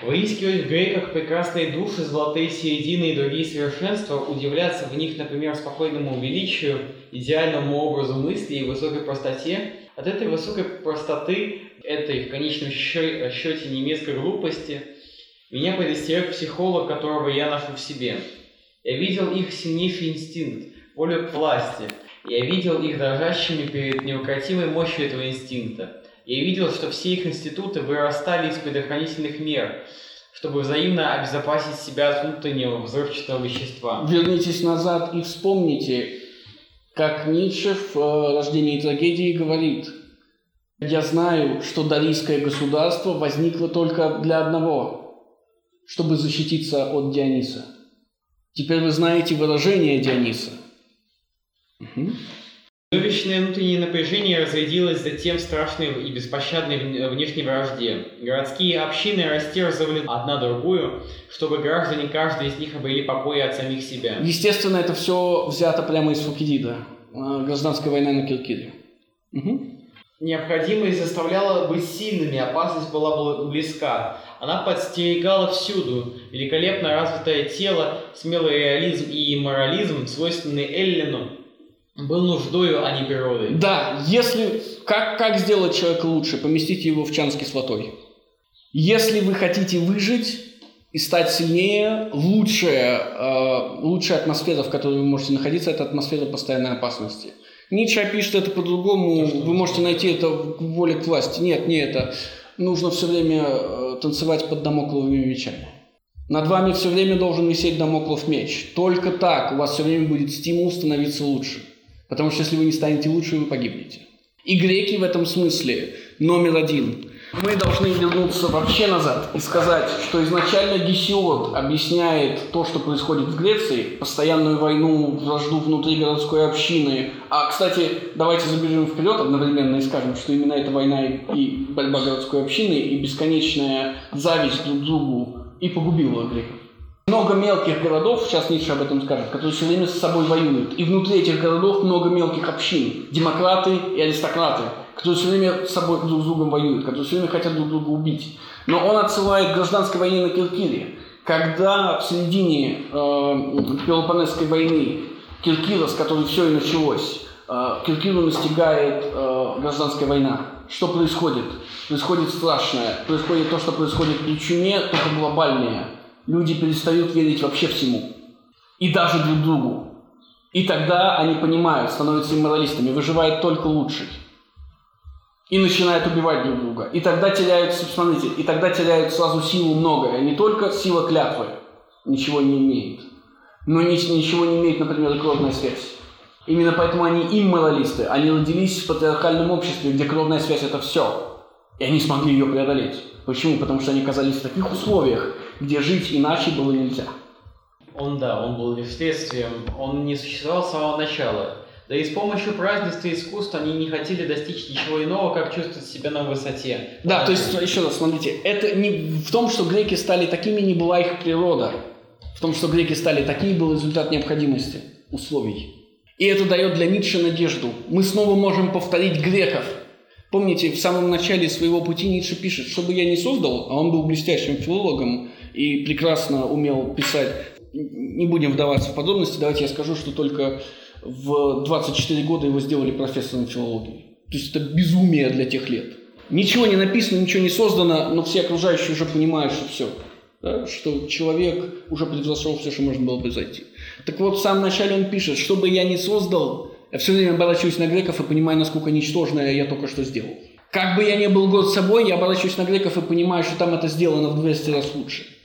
[0.02, 6.20] Выискивать в греках прекрасные души, золотые середины и другие совершенства, удивляться в них, например, спокойному
[6.20, 6.80] величию,
[7.12, 14.14] идеальному образу мысли и высокой простоте, от этой высокой простоты, этой в конечном счете немецкой
[14.14, 14.82] глупости,
[15.50, 18.18] меня предостерег психолог, которого я ношу в себе.
[18.82, 21.84] Я видел их сильнейший инстинкт, волю к власти–
[22.28, 26.02] я видел их дрожащими перед неукротимой мощью этого инстинкта.
[26.24, 29.84] Я видел, что все их институты вырастали из предохранительных мер,
[30.32, 34.04] чтобы взаимно обезопасить себя от внутреннего взрывчатого вещества.
[34.08, 36.20] Вернитесь назад и вспомните,
[36.94, 39.88] как Ницше в э, «Рождении трагедии» говорит,
[40.80, 45.22] «Я знаю, что дарийское государство возникло только для одного,
[45.86, 47.66] чтобы защититься от Диониса.
[48.52, 50.50] Теперь вы знаете выражение Диониса–
[51.80, 52.10] Угу.
[52.92, 58.06] Чудовищное внутреннее напряжение разрядилось затем в страшной и беспощадной внешней вражде.
[58.22, 64.18] Городские общины растерзывали одна другую, чтобы граждане каждый из них обрели покой от самих себя.
[64.22, 66.76] Естественно, это все взято прямо из Фукидида.
[67.12, 68.72] Э, гражданская война на Киркире.
[69.32, 69.76] Угу.
[70.20, 74.18] Необходимость заставляла быть сильными, опасность была близка.
[74.40, 76.14] Она подстерегала всюду.
[76.30, 81.32] Великолепно развитое тело, смелый реализм и морализм, свойственный Эллину,
[81.96, 83.54] был нуждою, а не природой.
[83.54, 84.62] Да, если...
[84.84, 86.36] Как, как сделать человека лучше?
[86.36, 87.94] Поместите его в чан с кислотой.
[88.72, 90.38] Если вы хотите выжить
[90.92, 96.72] и стать сильнее, лучшая, э, лучшая атмосфера, в которой вы можете находиться, это атмосфера постоянной
[96.72, 97.32] опасности.
[97.70, 99.26] Ницше пишет это по-другому.
[99.26, 101.40] Вы можете найти это в воле к власти.
[101.40, 102.14] Нет, не это.
[102.58, 105.68] Нужно все время э, танцевать под домокловыми мечами.
[106.28, 108.72] Над вами все время должен висеть домоклов меч.
[108.74, 111.60] Только так у вас все время будет стимул становиться лучше.
[112.08, 114.00] Потому что если вы не станете лучше, вы погибнете.
[114.44, 117.10] И греки в этом смысле номер один.
[117.42, 123.36] Мы должны вернуться вообще назад и сказать, что изначально Гесиод объясняет то, что происходит в
[123.36, 127.10] Греции, постоянную войну, вражду внутри городской общины.
[127.28, 132.44] А, кстати, давайте забежим вперед одновременно и скажем, что именно эта война и борьба городской
[132.44, 136.65] общины, и бесконечная зависть друг к другу и погубила греков.
[137.08, 140.76] Много мелких городов, сейчас Ницше об этом скажет, которые все время с собой воюют.
[140.76, 143.06] И внутри этих городов много мелких общин.
[143.12, 144.64] Демократы и аристократы,
[144.96, 147.90] которые все время с собой друг с другом воюют, которые все время хотят друг друга
[147.90, 148.36] убить.
[148.66, 150.96] Но он отсылает к гражданской войне на Киркире.
[151.22, 155.02] Когда в середине э, Пелопонесской войны
[155.42, 160.40] Киркира, с которой все и началось, э, Киркиру настигает э, гражданская война.
[160.68, 161.44] Что происходит?
[161.86, 163.04] Происходит страшное.
[163.06, 165.95] Происходит то, что происходит при чуме, только глобальное
[166.26, 168.12] люди перестают верить вообще всему.
[168.78, 169.86] И даже друг другу.
[170.52, 174.08] И тогда они понимают, становятся имморалистами, выживает только лучший.
[175.48, 176.84] И начинают убивать друг друга.
[176.92, 180.20] И тогда теряют, смотрите, и тогда теряют сразу силу многое.
[180.20, 181.46] Не только сила клятвы
[182.04, 183.00] ничего не имеет,
[183.66, 185.96] но ничего не имеет, например, и кровная связь.
[186.46, 188.04] Именно поэтому они имморалисты.
[188.04, 191.42] Они родились в патриархальном обществе, где кровная связь– это все.
[191.78, 193.02] И они смогли ее преодолеть.
[193.26, 193.58] Почему?
[193.58, 197.06] Потому что они оказались в таких условиях, где жить иначе было нельзя.
[197.94, 201.66] Он, да, он был лишь следствием, он не существовал с самого начала.
[201.88, 205.86] Да и с помощью празднества и искусства они не хотели достичь ничего иного, как чувствовать
[205.86, 206.98] себя на высоте.
[207.04, 210.74] Да, то есть, еще раз, смотрите, это не в том, что греки стали такими, не
[210.74, 211.72] была их природа.
[212.36, 214.80] В том, что греки стали такими, был результат необходимости,
[215.12, 215.76] условий.
[216.18, 217.68] И это дает для Ницше надежду.
[217.88, 219.64] Мы снова можем повторить греков.
[220.32, 224.02] Помните, в самом начале своего пути Ницше пишет, чтобы я не создал, а он был
[224.02, 227.32] блестящим филологом и прекрасно умел писать.
[227.72, 230.62] Не будем вдаваться в подробности, давайте я скажу, что только
[231.02, 234.18] в 24 года его сделали профессором филологии.
[234.30, 235.96] То есть это безумие для тех лет.
[236.30, 239.88] Ничего не написано, ничего не создано, но все окружающие уже понимают, что все.
[240.42, 243.64] Да, что человек уже превзошел все, что можно было произойти.
[244.04, 247.34] Так вот, в самом начале он пишет, что бы я ни создал, я все время
[247.34, 250.34] оборачиваюсь на греков и понимаю, насколько ничтожное я только что сделал.
[250.70, 253.72] Как бы я ни был год собой, я оборачиваюсь на греков и понимаю, что там
[253.72, 255.35] это сделано в 200 раз лучше.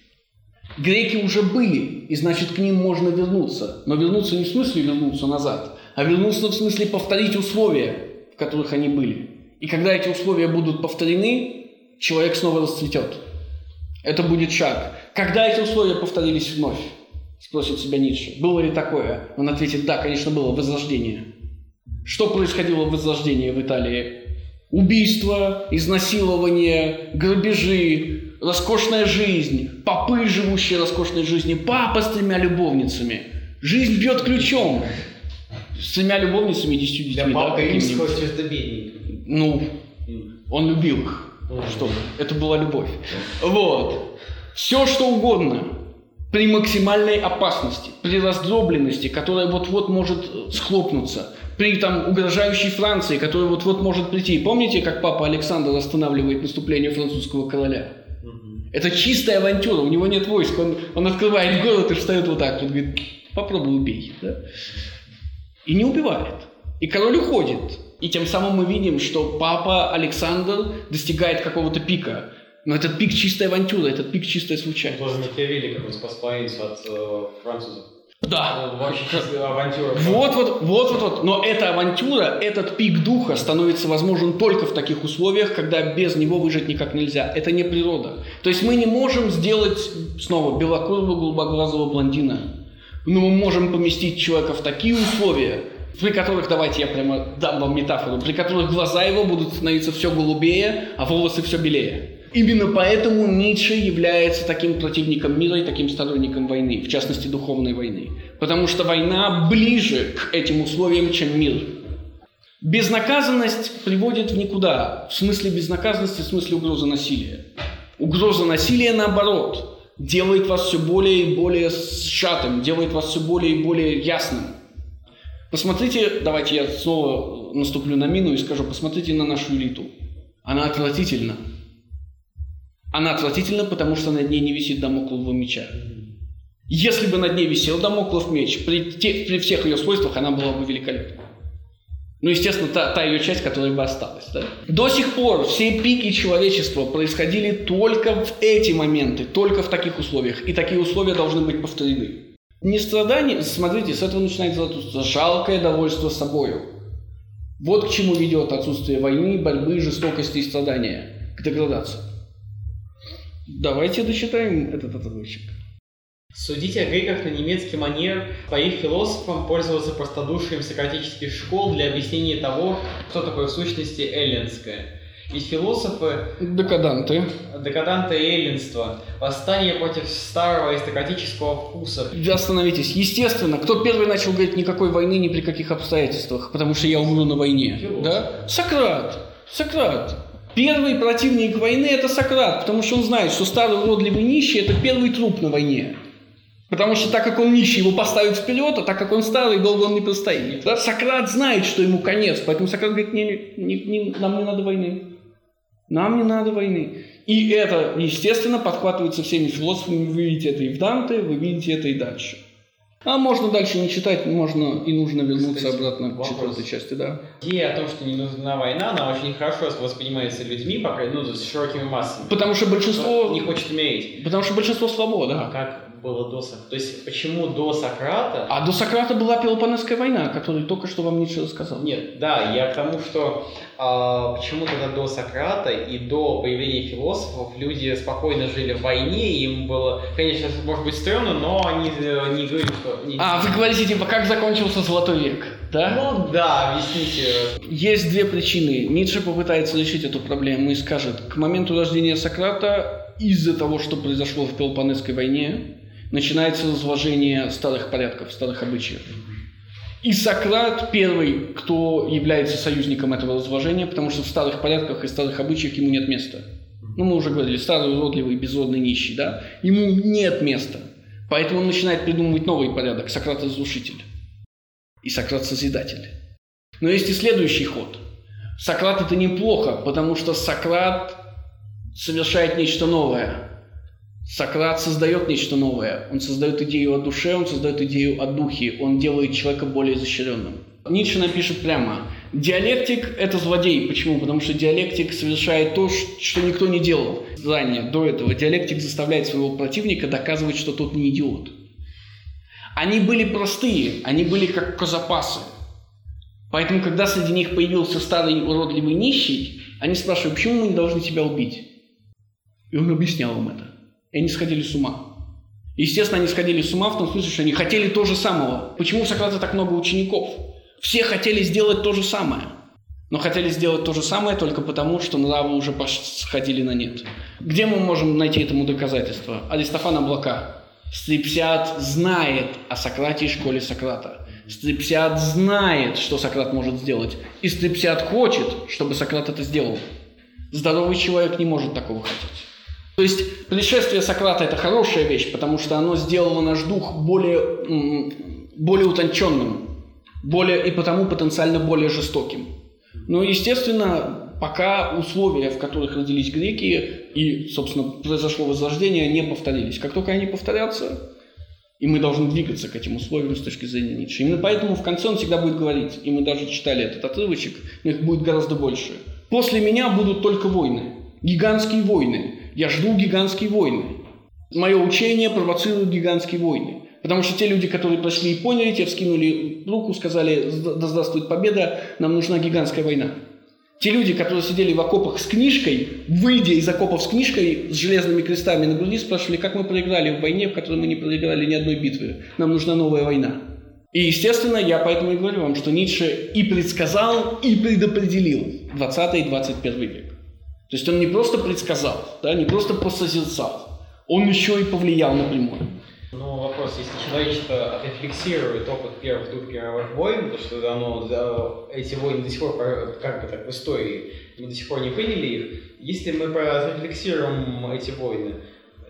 [0.78, 3.84] Греки уже были, и значит к ним можно вернуться.
[3.86, 8.74] Но вернуться не в смысле вернуться назад, а вернуться в смысле повторить условия, в которых
[8.74, 9.30] они были.
[9.60, 11.68] И когда эти условия будут повторены,
[12.00, 13.18] человек снова расцветет.
[14.04, 14.94] Это будет шаг.
[15.14, 16.80] Когда эти условия повторились вновь?
[17.40, 18.40] Спросит себя Ницше.
[18.40, 19.30] Было ли такое?
[19.38, 20.56] Он ответит, да, конечно, было.
[20.56, 21.26] Возрождение.
[22.06, 24.22] Что происходило в возрождении в Италии?
[24.72, 33.28] Убийства, изнасилования, грабежи, роскошная жизнь, попы, живущие роскошной жизнью, папа с тремя любовницами.
[33.62, 34.84] Жизнь бьет ключом.
[35.80, 37.34] С тремя любовницами и десятью детьми.
[37.34, 38.98] Да, папа да, римского звездобедника.
[39.28, 39.64] Ну,
[40.50, 41.28] он любил их.
[41.70, 42.90] Что Это была любовь.
[43.42, 44.20] Вот.
[44.56, 45.78] Все, что угодно
[46.32, 53.82] при максимальной опасности, при раздробленности, которая вот-вот может схлопнуться, при там угрожающей Франции, которая вот-вот
[53.82, 54.40] может прийти.
[54.40, 58.01] Помните, как папа Александр останавливает наступление французского короля?
[58.74, 62.62] Это чистая авантюра, у него нет войск, он, он открывает город и встает вот так,
[62.62, 63.00] вот говорит,
[63.36, 64.14] попробуй убей.
[64.22, 64.44] Да?
[65.66, 66.36] И не убивает.
[66.80, 67.80] И король уходит.
[68.00, 72.34] И тем самым мы видим, что папа Александр достигает какого-то пика.
[72.66, 75.04] Но этот пик чистой авантюры, этот пик чистой случайности.
[75.04, 77.86] Тоже Макиавелли, как он спас провинцию от э, французов.
[78.22, 78.72] Да.
[78.72, 79.94] Авантюра.
[79.96, 81.24] Вот, вот, вот, вот, вот.
[81.24, 86.38] Но эта авантюра, этот пик духа становится возможен только в таких условиях, когда без него
[86.38, 87.32] выжить никак нельзя.
[87.36, 88.24] Это не природа.
[88.44, 89.80] То есть мы не можем сделать
[90.20, 92.58] снова белокурого голубоглазого блондина.
[93.08, 95.64] Но мы можем поместить человека в такие условия,
[96.00, 100.12] при которых, давайте я прямо дам вам метафору, при которых глаза его будут становиться все
[100.12, 102.21] голубее, а волосы все белее.
[102.34, 108.10] Именно поэтому Ницше является таким противником мира и таким сторонником войны, в частности духовной войны.
[108.40, 111.62] Потому что война ближе к этим условиям, чем мир.
[112.62, 115.08] Безнаказанность приводит в никуда.
[115.10, 117.46] В смысле безнаказанности, в смысле угрозы насилия.
[118.00, 123.64] Угроза насилия, наоборот, делает вас все более и более сжатым, делает вас все более и
[123.64, 124.44] более ясным.
[125.52, 129.84] Посмотрите, давайте я снова наступлю на мину и скажу, посмотрите на нашу элиту.
[130.44, 131.36] Она отвратительна.
[132.92, 135.64] Она отвратительна, потому что над ней не висит домоклого меча.
[136.68, 140.54] Если бы над ней висел домоклов меч, при, те, при всех ее свойствах она была
[140.54, 141.24] бы великолепна.
[142.22, 144.28] Ну, естественно, та, та ее часть, которая бы осталась.
[144.34, 144.44] Да?
[144.68, 150.48] До сих пор все пики человечества происходили только в эти моменты, только в таких условиях.
[150.48, 152.38] И такие условия должны быть повторены.
[152.62, 156.62] Не страдание, смотрите, с этого начинается отсутствие, жалкое довольство собою.
[157.60, 161.34] Вот к чему ведет отсутствие войны, борьбы, жестокости и страдания.
[161.36, 162.11] К деградации.
[163.48, 165.42] Давайте дочитаем этот отрывочек.
[166.34, 172.38] Судить о греках на немецкий манер, по их философам пользоваться простодушием сократических школ для объяснения
[172.38, 175.02] того, что такое в сущности эллинское.
[175.32, 176.28] Ведь философы...
[176.40, 177.24] Декаданты.
[177.64, 179.02] Декаданты и эллинство.
[179.20, 182.12] Восстание против старого аристократического вкуса.
[182.32, 182.96] Остановитесь.
[182.96, 187.26] Естественно, кто первый начал говорить никакой войны ни при каких обстоятельствах, потому что я умру
[187.26, 187.78] на войне.
[187.78, 188.04] Философ.
[188.04, 188.48] Да?
[188.48, 189.20] Сократ.
[189.50, 190.31] Сократ.
[190.56, 195.12] Первый противник войны– это Сократ, потому что он знает, что старый уродливый нищий– это первый
[195.12, 195.96] труп на войне.
[196.70, 199.84] Потому что так как он нищий, его поставят вперед, а так как он старый, долго
[199.84, 200.64] он не простоит.
[200.64, 205.04] Сократ знает, что ему конец, поэтому Сократ говорит, не, не, не, нам не надо войны.
[205.90, 207.06] Нам не надо войны.
[207.26, 210.06] И это, естественно, подхватывается всеми философами.
[210.06, 212.38] Вы видите это и в Данте, вы видите это и дальше.
[213.04, 217.20] А можно дальше не читать, можно и нужно вернуться Кстати, обратно к четвертой части, да.
[217.42, 221.44] Идея о том, что не нужна война, она очень хорошо воспринимается людьми, пока, ну, с
[221.52, 222.28] широкими массами.
[222.30, 224.24] Потому что большинство, Не хочет умереть.
[224.24, 225.50] потому что большинство слабо, А да.
[225.52, 226.70] как было до Сократа.
[226.70, 228.48] То есть, почему до Сократа...
[228.50, 231.82] А до Сократа была Пелопонесская война, которую только что вам Ницше рассказал.
[231.82, 237.54] Нет, да, я к тому, что а, почему тогда до Сократа и до появления философов
[237.58, 242.48] люди спокойно жили в войне, им было, конечно, может быть стрёмно, но они э, не
[242.48, 243.00] говорили, что...
[243.06, 243.18] Не...
[243.20, 245.92] А, вы говорите, типа, как закончился Золотой век, да?
[245.96, 247.26] Ну да, объясните.
[247.70, 248.88] Есть две причины.
[248.88, 254.46] Ницше попытается решить эту проблему и скажет, к моменту рождения Сократа из-за того, что произошло
[254.46, 255.78] в Пелопонесской войне,
[256.12, 259.02] начинается разложение старых порядков, старых обычаев.
[260.04, 265.40] И Сократ первый, кто является союзником этого разложения, потому что в старых порядках и старых
[265.40, 266.40] обычаях ему нет места.
[266.98, 269.44] Ну, мы уже говорили, старый, уродливый, безродный, нищий, да?
[269.62, 270.80] Ему нет места.
[271.30, 273.10] Поэтому он начинает придумывать новый порядок.
[273.10, 274.04] Сократ– разрушитель.
[275.04, 276.10] И Сократ– созидатель.
[276.82, 278.00] Но есть и следующий ход.
[278.60, 281.16] Сократ– это неплохо, потому что Сократ
[281.96, 283.51] совершает нечто новое.
[284.26, 286.08] Сократ создает нечто новое.
[286.12, 288.78] Он создает идею о душе, он создает идею о духе.
[288.80, 290.64] Он делает человека более изощренным.
[290.90, 292.08] Ницше напишет прямо.
[292.34, 293.88] Диалектик– это злодей.
[293.88, 294.20] Почему?
[294.20, 298.34] Потому что диалектик совершает то, что никто не делал ранее, до этого.
[298.34, 301.52] Диалектик заставляет своего противника доказывать, что тот не идиот.
[302.76, 305.42] Они были простые, они были как козапасы.
[306.52, 311.24] Поэтому, когда среди них появился старый уродливый нищий, они спрашивают, почему мы не должны тебя
[311.24, 311.68] убить?
[312.72, 313.71] И он объяснял им это.
[314.12, 315.12] И они сходили с ума.
[315.78, 318.76] Естественно, они сходили с ума в том смысле, что они хотели то же самого.
[318.78, 320.30] Почему у Сократа так много учеников?
[320.82, 322.44] Все хотели сделать то же самое.
[323.10, 327.04] Но хотели сделать то же самое только потому, что нравы уже сходили на нет.
[327.40, 329.44] Где мы можем найти этому доказательство?
[329.50, 330.64] Аристофан Облака.
[330.94, 334.28] Стрипсиад знает о Сократе и школе Сократа.
[334.48, 337.18] Стрипсиад знает, что Сократ может сделать.
[337.42, 339.78] И Стрипсиад хочет, чтобы Сократ это сделал.
[340.52, 342.51] Здоровый человек не может такого хотеть.
[343.02, 348.12] То есть пришествие Сократа– это хорошая вещь, потому что оно сделало наш дух более,
[348.56, 349.82] более утонченным,
[350.24, 352.46] более, и потому потенциально более жестоким.
[353.08, 359.80] Но, естественно, пока условия, в которых родились греки и, собственно, произошло возрождение, не повторились.
[359.80, 361.12] Как только они повторятся,
[361.80, 364.22] и мы должны двигаться к этим условиям с точки зрения Ницше.
[364.22, 367.90] Именно поэтому в конце он всегда будет говорить, и мы даже читали этот отрывочек, но
[367.90, 368.92] их будет гораздо больше.
[369.32, 373.84] После меня будут только войны, гигантские войны, я жду гигантские войны.
[374.54, 376.84] Мое учение провоцирует гигантские войны.
[377.02, 381.80] Потому что те люди, которые прошли и поняли, те вскинули руку, сказали, да здравствует победа,
[382.00, 383.16] нам нужна гигантская война.
[383.80, 388.22] Те люди, которые сидели в окопах с книжкой, выйдя из окопов с книжкой, с железными
[388.22, 391.56] крестами на груди, спрашивали, как мы проиграли в войне, в которой мы не проиграли ни
[391.56, 392.18] одной битвы.
[392.38, 393.42] Нам нужна новая война.
[393.92, 399.24] И, естественно, я поэтому и говорю вам, что Ницше и предсказал, и предопределил 20 и
[399.24, 400.11] 21 век.
[400.72, 405.68] То есть он не просто предсказал, да, не просто посозерцал, он еще и повлиял напрямую.
[406.14, 412.24] Ну, вопрос, если человечество отрефлексирует опыт первых двух мировых войн, то что оно, эти войны
[412.24, 412.56] до сих пор,
[413.02, 417.70] как бы так, в истории, мы до сих пор не приняли их, если мы отрефлексируем
[417.74, 418.36] эти войны,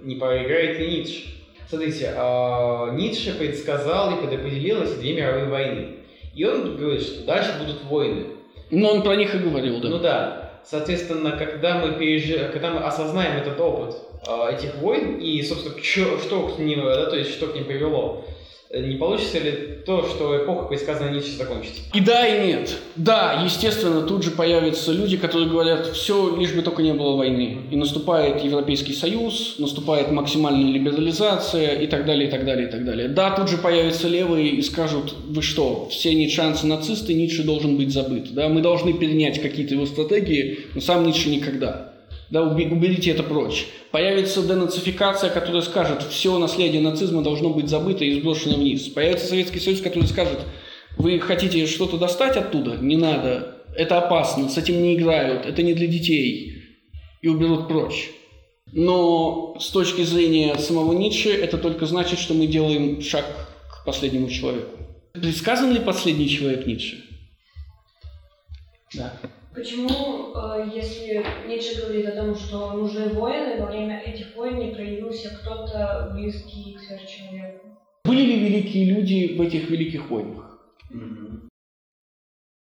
[0.03, 1.29] не проиграет ли Ницше?
[1.67, 5.95] Смотрите, а, Ницше предсказал и предопределил эти две мировые войны.
[6.35, 8.25] И он говорит, что дальше будут войны.
[8.69, 9.89] Но он про них и говорил, да.
[9.89, 10.40] Ну да.
[10.63, 12.51] Соответственно, когда мы, переж...
[12.51, 13.97] когда мы осознаем этот опыт
[14.27, 17.65] э, этих войн и, собственно, что, что к ним, да, то есть что к ним
[17.65, 18.23] привело,
[18.73, 21.81] не получится ли то, что эпоха предсказанная Ницше закончится?
[21.93, 22.77] И да, и нет.
[22.95, 27.63] Да, естественно, тут же появятся люди, которые говорят, все, лишь бы только не было войны.
[27.69, 32.85] И наступает Европейский Союз, наступает максимальная либерализация и так далее, и так далее, и так
[32.85, 33.09] далее.
[33.09, 37.91] Да, тут же появятся левые и скажут, вы что, все ницшанцы нацисты, Ницше должен быть
[37.91, 38.33] забыт.
[38.33, 41.90] Да, мы должны перенять какие-то его стратегии, но сам Ницше никогда.
[42.31, 43.67] Да, уберите это прочь.
[43.91, 48.87] Появится денацификация, которая скажет, все наследие нацизма должно быть забыто и сброшено вниз.
[48.87, 50.39] Появится Советский Союз, который скажет,
[50.97, 52.77] вы хотите что-то достать оттуда?
[52.77, 53.57] Не надо.
[53.75, 56.63] Это опасно, с этим не играют, это не для детей.
[57.21, 58.11] И уберут прочь.
[58.71, 63.25] Но с точки зрения самого Ницше, это только значит, что мы делаем шаг
[63.69, 64.77] к последнему человеку.
[65.11, 67.03] Предсказан ли последний человек Ницше?
[68.93, 69.13] Да.
[69.53, 74.73] Почему, э, если Ницше говорит о том, что нужны воины, во время этих войн не
[74.73, 77.67] проявился кто-то близкий к сверхчеловеку?
[78.05, 80.57] Были ли великие люди в этих великих войнах?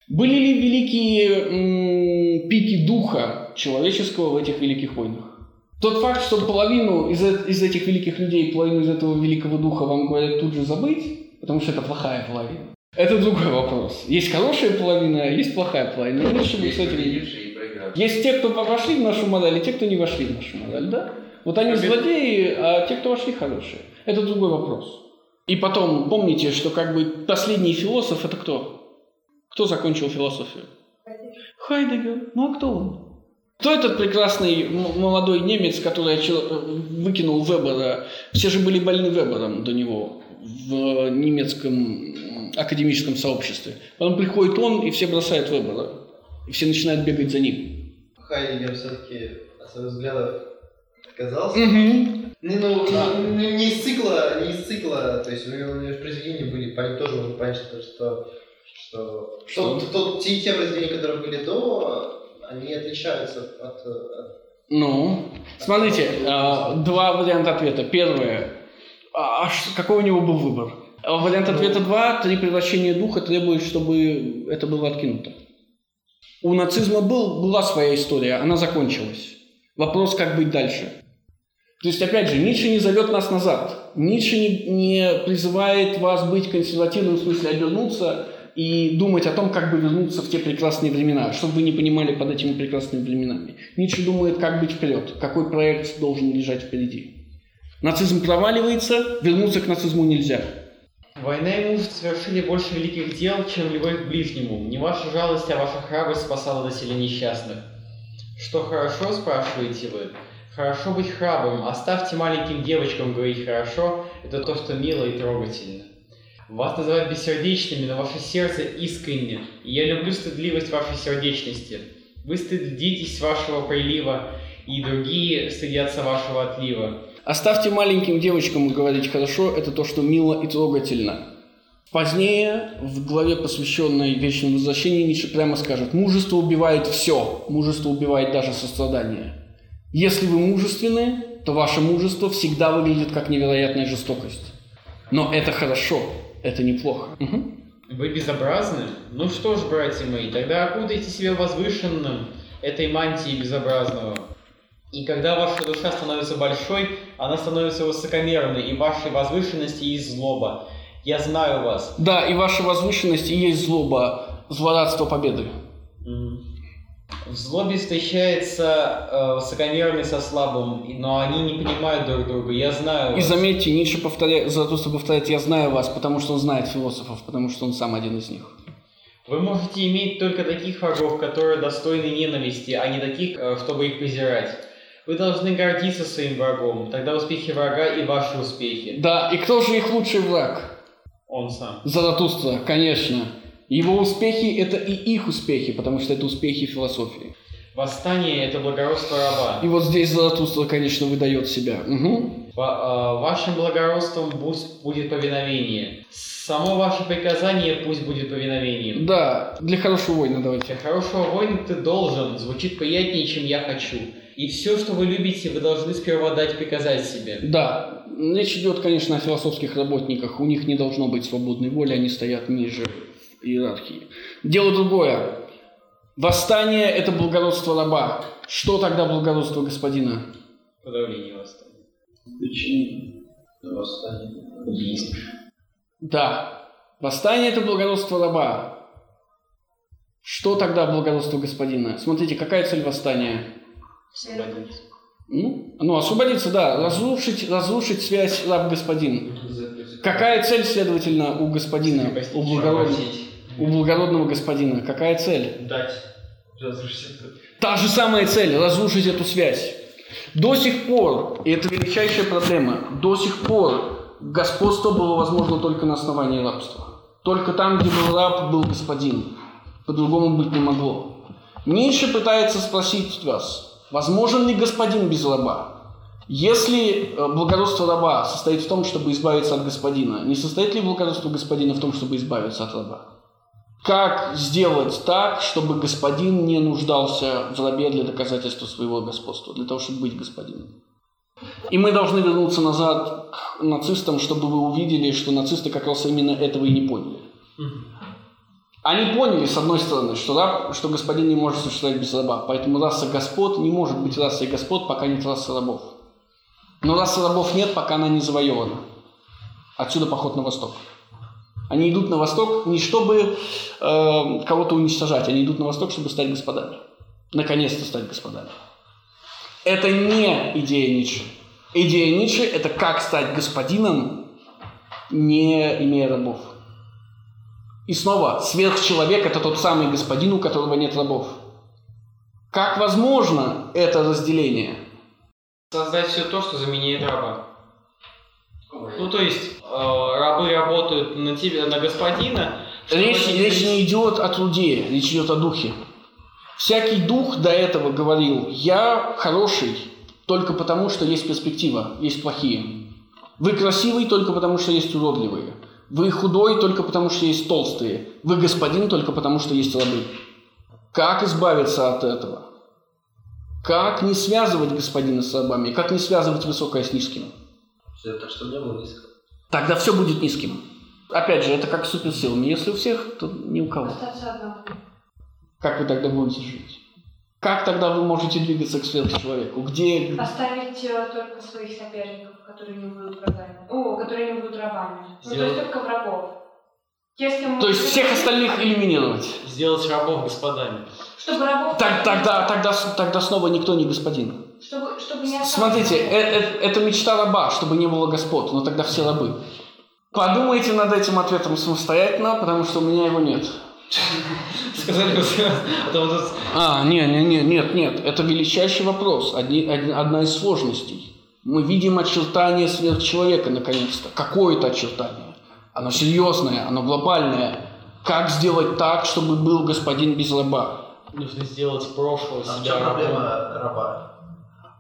[0.09, 5.39] Были ли великие м, пики духа человеческого в этих великих войнах?
[5.83, 10.09] Тот факт, что половину из, из этих великих людей, половину из этого великого духа вам
[10.09, 12.75] говорят тут же забыть, потому что это плохая половина.
[12.99, 14.07] Это другой вопрос.
[14.09, 16.37] Есть хорошая половина, есть плохая половина.
[16.37, 16.99] Лучше бы с этим...
[17.95, 20.87] Есть те, кто вошли в нашу модель, и те, кто не вошли в нашу модель,
[20.87, 21.13] да?
[21.45, 23.83] Вот они злодеи, а те, кто вошли, хорошие.
[24.05, 25.07] это другой вопрос.
[25.47, 28.99] И потом, помните, что как бы последний философ это кто?
[29.51, 30.65] Кто закончил философию?
[31.59, 32.33] Хайдегер.
[32.35, 33.01] Ну а кто он?
[33.61, 38.07] Кто этот прекрасный молодой немец, который выкинул Вебера?
[38.33, 42.15] Все же были больны Вебером до него в немецком
[42.59, 43.77] академическом сообществе.
[43.99, 45.91] Потом приходит он, и все бросают Вебера.
[46.47, 47.95] И все начинают бегать за ним.
[48.19, 49.31] Хайдегер все-таки
[49.61, 50.43] от своих взглядов
[51.09, 51.59] отказался.
[51.59, 52.19] Угу.
[52.41, 53.15] Не, ну, да.
[53.19, 56.51] не, ну, не из цикла, не из цикла, то есть у него, у него произведения
[56.51, 58.33] были, по тоже можно понять, что, что,
[58.65, 59.81] что, что?
[59.81, 63.85] что то, те, те произведения, которые были до, они отличаются от...
[63.85, 64.39] от
[64.71, 66.85] ну, от смотрите, от...
[66.85, 67.85] два варианта ответа.
[67.85, 68.53] Первое,
[69.13, 70.73] а, а какой у него был выбор?
[71.03, 72.23] Вариант ответа 2.
[72.23, 75.33] Три превращения духа требует, чтобы это было откинуто.
[76.43, 79.37] У нацизма был, была своя история, она закончилась.
[79.77, 80.93] Вопрос, как быть дальше.
[81.83, 83.93] То есть, опять же, Ницше не зовет нас назад.
[83.95, 88.27] Ницше не, не призывает вас быть консервативным, в смысле обернуться
[88.57, 92.17] и думать о том, как бы вернуться в те прекрасные времена, чтобы вы не понимали
[92.17, 93.55] под этими прекрасными временами.
[93.77, 97.29] Ницше думает, как быть вперед, какой проект должен лежать впереди.
[97.83, 100.41] Нацизм проваливается, вернуться к нацизму нельзя.
[101.23, 104.69] Война и муж совершили больше великих дел, чем любовь к ближнему.
[104.69, 107.59] Не ваша жалость, а ваша храбрость спасала население несчастных.
[108.39, 110.13] Что хорошо, спрашиваете вы?
[110.55, 115.85] Хорошо быть храбрым, оставьте маленьким девочкам говорить хорошо, это то, что мило и трогательно.
[116.49, 121.81] Вас называют бессердечными, но ваше сердце искренне, и я люблю стыдливость вашей сердечности.
[122.25, 124.31] Вы стыдитесь вашего прилива,
[124.67, 127.08] и другие стыдятся вашего отлива.
[127.29, 131.27] Оставьте маленьким девочкам говорить хорошо, это то, что мило и трогательно.
[131.93, 138.55] Позднее, в главе, посвященной вечному возвращению, Ницше прямо скажет, мужество убивает все, мужество убивает даже
[138.55, 139.35] сострадание.
[139.93, 144.55] Если вы мужественны, то ваше мужество всегда выглядит как невероятная жестокость.
[145.11, 146.01] Но это хорошо,
[146.43, 147.11] это неплохо.
[147.21, 147.43] Угу.
[147.91, 148.85] Вы безобразны?
[149.13, 152.29] Ну что ж, братья мои, тогда окутайте себя возвышенным
[152.63, 154.17] этой мантией безобразного.
[154.91, 160.69] И когда ваша душа становится большой, она становится высокомерной, и вашей возвышенности есть злоба.
[161.05, 161.95] Я знаю вас.
[161.99, 165.49] Да, и ваша возвышенность и есть злоба, злорадство победы.
[167.27, 172.53] В злобе встречается э, высокомерный со слабым, но они не понимают друг друга.
[172.53, 173.25] Я знаю вас.
[173.25, 177.51] И заметьте, Ницше повторяет, Заратустра повторяет «я знаю вас», потому что он знает философов, потому
[177.51, 178.51] что он сам один из них.
[179.27, 183.99] Вы можете иметь только таких врагов, которые достойны ненависти, а не таких, э, чтобы их
[183.99, 184.68] презирать.
[185.09, 188.97] Вы должны гордиться своим врагом, тогда успехи врага и ваши успехи.
[188.99, 190.85] Да, и кто же их лучший враг?
[191.27, 191.81] Он сам.
[191.85, 193.25] Заратустра, конечно.
[193.71, 197.35] Его успехи– это и их успехи, потому что это успехи философии.
[197.75, 199.61] Восстание– это благородство раба.
[199.63, 201.79] И вот здесь Заратустра, конечно, выдает себя.
[201.87, 202.51] Угу.
[202.55, 206.05] Вашим благородством пусть будет повиновение.
[206.11, 209.07] Само ваше приказание пусть будет повиновением.
[209.07, 210.67] Да, для хорошего воина давайте.
[210.67, 212.37] Для хорошего воина ты должен.
[212.39, 213.97] Звучит приятнее, чем я хочу.
[214.39, 217.41] И все, что вы любите, вы должны сперва дать приказать себе.
[217.43, 220.39] Да, речь идет, конечно, о философских работниках.
[220.39, 222.87] У них не должно быть свободной воли, они стоят ниже
[223.43, 224.07] иерархии.
[224.45, 225.41] Дело другое.
[226.17, 228.25] Восстание– это благородство раба.
[228.47, 230.33] Что тогда благородство господина?
[230.85, 231.87] Подавление восстания.
[232.39, 233.23] Причина
[233.61, 235.17] восстания есть.
[236.01, 236.71] Да.
[237.01, 238.89] Восстание– это благородство раба.
[240.23, 241.99] Что тогда благородство господина?
[241.99, 243.58] Смотрите, какая цель восстания?
[244.13, 244.81] Освободиться.
[245.29, 246.77] Ну, ну, освободиться, да.
[246.77, 249.39] Разрушить, разрушить связь раб-господин.
[250.03, 253.03] Какая цель, следовательно, у господина, у благородного?
[253.59, 254.81] у благородного господина?
[254.81, 255.67] Какая цель?
[255.69, 255.93] Дать.
[256.61, 257.19] Разрушить
[257.61, 259.75] Та же самая цель– разрушить эту связь.
[260.35, 265.95] До сих пор, и это величайшая проблема, до сих пор господство было возможно только на
[265.95, 266.85] основании рабства.
[267.23, 269.37] Только там, где был раб, был господин.
[269.87, 271.17] По-другому быть не могло.
[271.67, 275.79] Ницше пытается спросить вас, возможен ли господин без раба?
[276.29, 281.31] Если э, благородство раба состоит в том, чтобы избавиться от господина, не состоит ли благородство
[281.31, 283.01] господина в том, чтобы избавиться от раба?
[283.83, 289.81] Как сделать так, чтобы господин не нуждался в рабе для доказательства своего господства, для того,
[289.81, 290.83] чтобы быть господином?
[291.71, 296.33] И мы должны вернуться назад к нацистам, чтобы вы увидели, что нацисты как раз именно
[296.33, 297.21] этого и не поняли.
[298.89, 302.81] Они поняли, с одной стороны, что, раб, что господин не может существовать без раба, поэтому
[302.83, 305.83] раса господ не может быть расой господ, пока нет расы рабов.
[306.81, 308.77] Но расы рабов нет, пока она не завоевана.
[309.77, 310.73] Отсюда поход на восток.
[311.69, 313.37] Они идут на восток не чтобы
[313.79, 316.79] э, кого-то уничтожать, они идут на восток, чтобы стать господами.
[317.35, 318.49] Наконец-то стать господами.
[319.65, 321.25] Это не идея Ницше.
[321.75, 324.29] Идея Ницше– это как стать господином,
[325.11, 326.39] не имея рабов.
[327.89, 331.27] И снова, сверхчеловек– это тот самый господин, у которого нет рабов.
[332.51, 334.77] Как возможно это разделение?
[335.73, 337.47] Создать все то, что заменяет раба.
[338.71, 342.67] Ну, то есть, э, рабы работают на тебя, на господина.
[342.91, 345.73] Речь, они речь не идет о труде, речь идет о духе.
[346.59, 349.79] Всякий дух до этого говорил, я хороший
[350.27, 352.87] только потому, что есть перспектива, есть плохие.
[353.39, 355.55] Вы красивый только потому, что есть уродливые.
[355.91, 358.09] Вы худой только потому, что есть толстые.
[358.23, 360.05] Вы господин только потому, что есть рабы.
[360.93, 362.43] Как избавиться от этого?
[363.65, 365.73] Как не связывать господина с рабами?
[365.73, 367.33] Как не связывать высокое с низким?
[367.99, 369.09] Все так, чтобы не было низко.
[369.51, 370.63] Тогда все будет низким.
[371.11, 372.47] Опять же, это как с суперсилами.
[372.47, 373.93] Если у всех, то ни у кого.
[375.59, 376.81] Как вы тогда будете жить?
[377.41, 379.63] Как тогда вы можете двигаться к сверхчеловеку?
[379.63, 380.15] Где...
[380.19, 383.59] Оставить э, только своих соперников, которые не будут врагами.
[383.69, 384.99] О, которые не будут рабами.
[385.09, 386.31] Ну, то Сделать- есть только врагов.
[387.15, 389.27] С кем То есть мы- всех остальных элиминировать?
[389.47, 390.87] Сделать рабов господами.
[391.19, 391.77] Чтобы рабов...
[391.79, 394.47] Так, тогда, тогда, тогда снова никто не господин.
[394.63, 396.13] Чтобы, чтобы не осталось Смотрите, рабов.
[396.15, 399.43] э- это мечта раба, чтобы не было господ, но тогда все рабы.
[400.13, 403.47] Подумайте над этим ответом самостоятельно, потому что у меня его нет.
[404.77, 410.23] Сказали бы, а тут А, не, не, не, нет, нет, это величайший вопрос, одни- одна
[410.23, 411.15] из сложностей.
[411.45, 415.35] Мы видим очертания сверхчеловека наконец-то, какое-то очертание.
[415.73, 417.71] Оно серьезное, оно глобальное.
[418.05, 420.85] Как сделать так, чтобы был господин без раба?
[421.13, 422.95] нужно сделать прошлого А в себя чем рабом.
[422.95, 423.21] проблема
[423.55, 424.13] раба?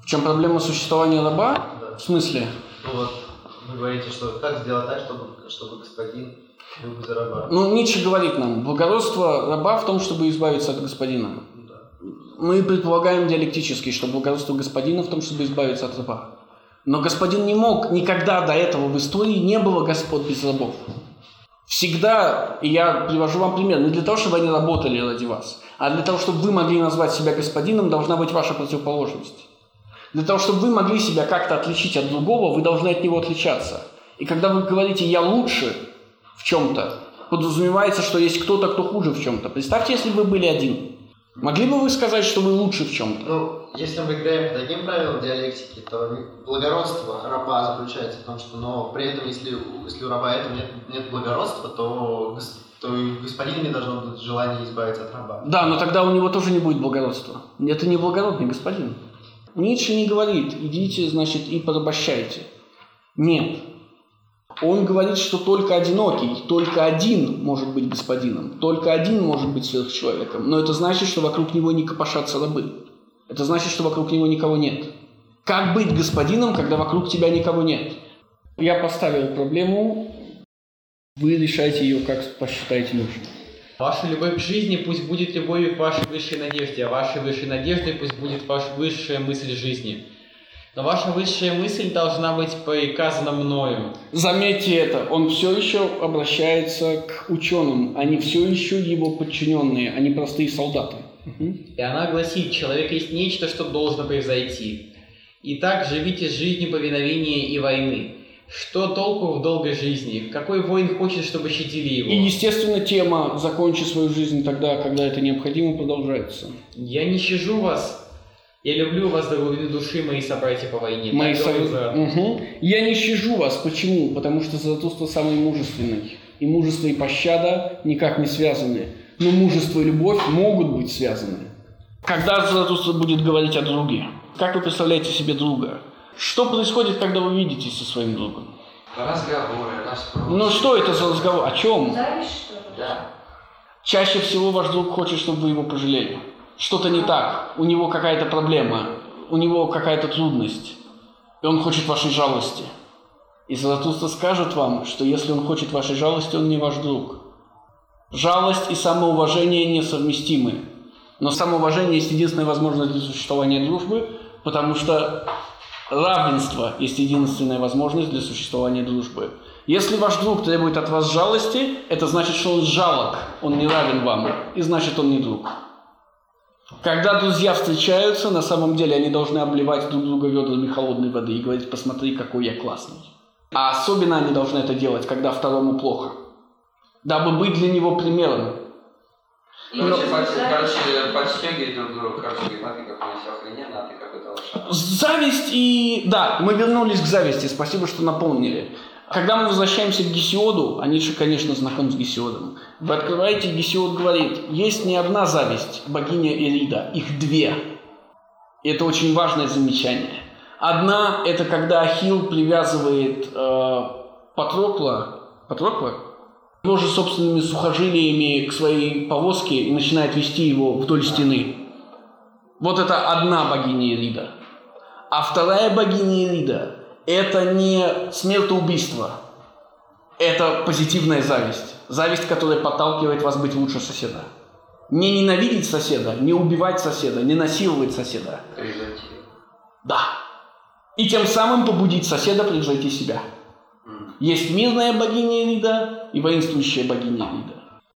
[0.02, 1.66] В чем проблема существования раба?
[1.80, 1.96] Да.
[1.96, 2.48] В смысле?
[2.84, 3.10] Ну вот,
[3.68, 6.34] вы говорите, что как сделать так, чтобы, чтобы господин
[6.82, 7.48] был без раба.
[7.50, 11.28] Ну, Ницше говорит нам, благородство раба в том, чтобы избавиться от господина.
[11.54, 11.74] Ну да.
[12.38, 16.30] Мы предполагаем диалектически, что благородство господина в том, чтобы избавиться от раба.
[16.88, 20.74] Но господин не мог, никогда до этого в истории не было господ без рабов.
[21.66, 25.90] Всегда, и я привожу вам пример, не для того, чтобы они работали ради вас, а
[25.90, 29.48] для того, чтобы вы могли назвать себя господином, должна быть ваша противоположность.
[30.14, 33.82] Для того, чтобы вы могли себя как-то отличить от другого, вы должны от него отличаться.
[34.16, 35.76] И когда вы говорите «я лучше»
[36.38, 39.50] в чем-то, подразумевается, что есть кто-то, кто хуже в чем-то.
[39.50, 40.96] Представьте, если бы вы были один.
[41.34, 43.57] Могли бы вы сказать, что вы лучше в чем-то?
[43.76, 48.90] Если мы играем по таким правилам диалектики, то благородство раба заключается в том, что, но
[48.92, 52.38] при этом, если, если у раба этого нет, нет благородства, то,
[52.80, 55.42] то и господина не должно быть желания избавиться от раба.
[55.46, 57.42] Да, но тогда у него тоже не будет благородства.
[57.60, 58.94] Это не благородный господин.
[59.54, 62.42] Ницше не говорит, идите, значит, и порабощайте.
[63.16, 63.58] Нет.
[64.60, 70.48] Он говорит, что только одинокий, только один может быть господином, только один может быть сверхчеловеком.
[70.48, 72.87] Но это значит, что вокруг него не копошатся рабы.
[73.28, 74.86] Это значит, что вокруг него никого нет.
[75.44, 77.92] Как быть господином, когда вокруг тебя никого нет?
[78.56, 80.14] Я поставил проблему,
[81.16, 83.26] вы решайте ее, как посчитаете нужным.
[83.78, 87.94] Ваша любовь к жизни пусть будет любовью к вашей высшей надежде, а вашей высшей надеждой
[87.94, 90.04] пусть будет ваша высшая мысль жизни.
[90.74, 93.94] Но ваша высшая мысль должна быть приказана мною.
[94.12, 100.48] Заметьте это, он все еще обращается к ученым, они все еще его подчиненные, они простые
[100.48, 100.97] солдаты.
[101.76, 104.94] И она гласит, человек есть нечто, что должно произойти.
[105.42, 108.14] Итак, живите жизнью повиновения и войны.
[108.48, 110.30] Что толку в долгой жизни?
[110.32, 112.10] Какой воин хочет, чтобы щадили его?
[112.10, 116.46] И, естественно, тема «Закончи свою жизнь тогда, когда это необходимо» продолжается.
[116.74, 118.10] Я не щажу вас.
[118.64, 121.12] Я люблю вас до глубины души, мои собратья по войне.
[121.12, 122.20] Мои Так совет- Заратустра.
[122.22, 122.40] Мгм.
[122.62, 123.56] Я не щажу вас.
[123.58, 124.10] Почему?
[124.14, 126.16] Потому что Заратустра самый мужественный.
[126.40, 128.86] И мужество и пощада никак не связаны.
[129.18, 131.48] Но мужество и любовь могут быть связаны.
[132.04, 134.06] Когда Заратустра будет говорить о друге?
[134.38, 135.80] Как вы представляете себе друга?
[136.16, 138.54] Что происходит, когда вы видитесь со своим другом?
[138.96, 140.26] Разговоры, расспросы.
[140.28, 141.46] Ну что это за разговор?
[141.46, 141.94] О чем?
[142.76, 143.06] Да.
[143.84, 146.18] Чаще всего ваш друг хочет, чтобы вы его пожалели.
[146.56, 148.90] Что-то не так, у него какая-то проблема,
[149.30, 150.76] у него какая-то трудность,
[151.42, 152.64] и он хочет вашей жалости.
[153.46, 157.27] И Заратустра скажет вам, что если он хочет вашей жалости, он не ваш друг.
[158.10, 160.64] Жалость и самоуважение несовместимы.
[161.20, 164.08] Но самоуважение есть единственная возможность для существования дружбы,
[164.44, 165.26] потому что
[165.90, 169.30] равенство есть единственная возможность для существования дружбы.
[169.66, 174.04] Если ваш друг требует от вас жалости, это значит, что он жалок, он не равен
[174.04, 175.50] вам, и значит, он не друг.
[176.82, 181.42] Когда друзья встречаются, на самом деле они должны обливать друг друга ведрами холодной воды и
[181.42, 182.98] говорить, посмотри, какой я классный.
[183.52, 186.12] А особенно они должны это делать, когда второму плохо.
[187.04, 188.56] Дабы быть для него примером.
[189.70, 194.30] Короче, почти, короче, подстегивать друг друга, короче, говорит, а ты какой-то охрененный, а ты какой-то
[194.30, 194.72] лошадь.
[194.72, 196.04] Зависть и...
[196.06, 198.76] Да, мы вернулись к зависти, спасибо, что напомнили.
[199.10, 204.50] Когда мы возвращаемся к Гесиоду, а Ницше, конечно, знаком с Гесиодом, вы открываете, Гесиод говорит,
[204.50, 207.54] есть не одна зависть, богиня Эрида, их две.
[208.62, 210.22] И это очень важное замечание.
[210.58, 213.82] Одна– это когда Ахилл привязывает э,
[214.34, 216.07] Патрокла, Патрокла
[216.62, 221.56] его же собственными сухожилиями к своей повозке и начинает вести его вдоль стены.
[222.60, 224.30] Вот это одна богиня Ирида.
[225.10, 229.12] А вторая богиня Ирида– это не смертоубийство,
[230.18, 231.76] это позитивная зависть.
[231.88, 234.24] Зависть, которая подталкивает вас быть лучше соседа.
[234.90, 238.40] Не ненавидеть соседа, не убивать соседа, не насиловать соседа.
[238.56, 239.04] Превзойти.
[239.84, 240.00] Да.
[240.96, 243.22] И тем самым побудить соседа превзойти себя.
[244.20, 247.57] Есть мирная богиня Ирида и воинствующая богиня Ирида.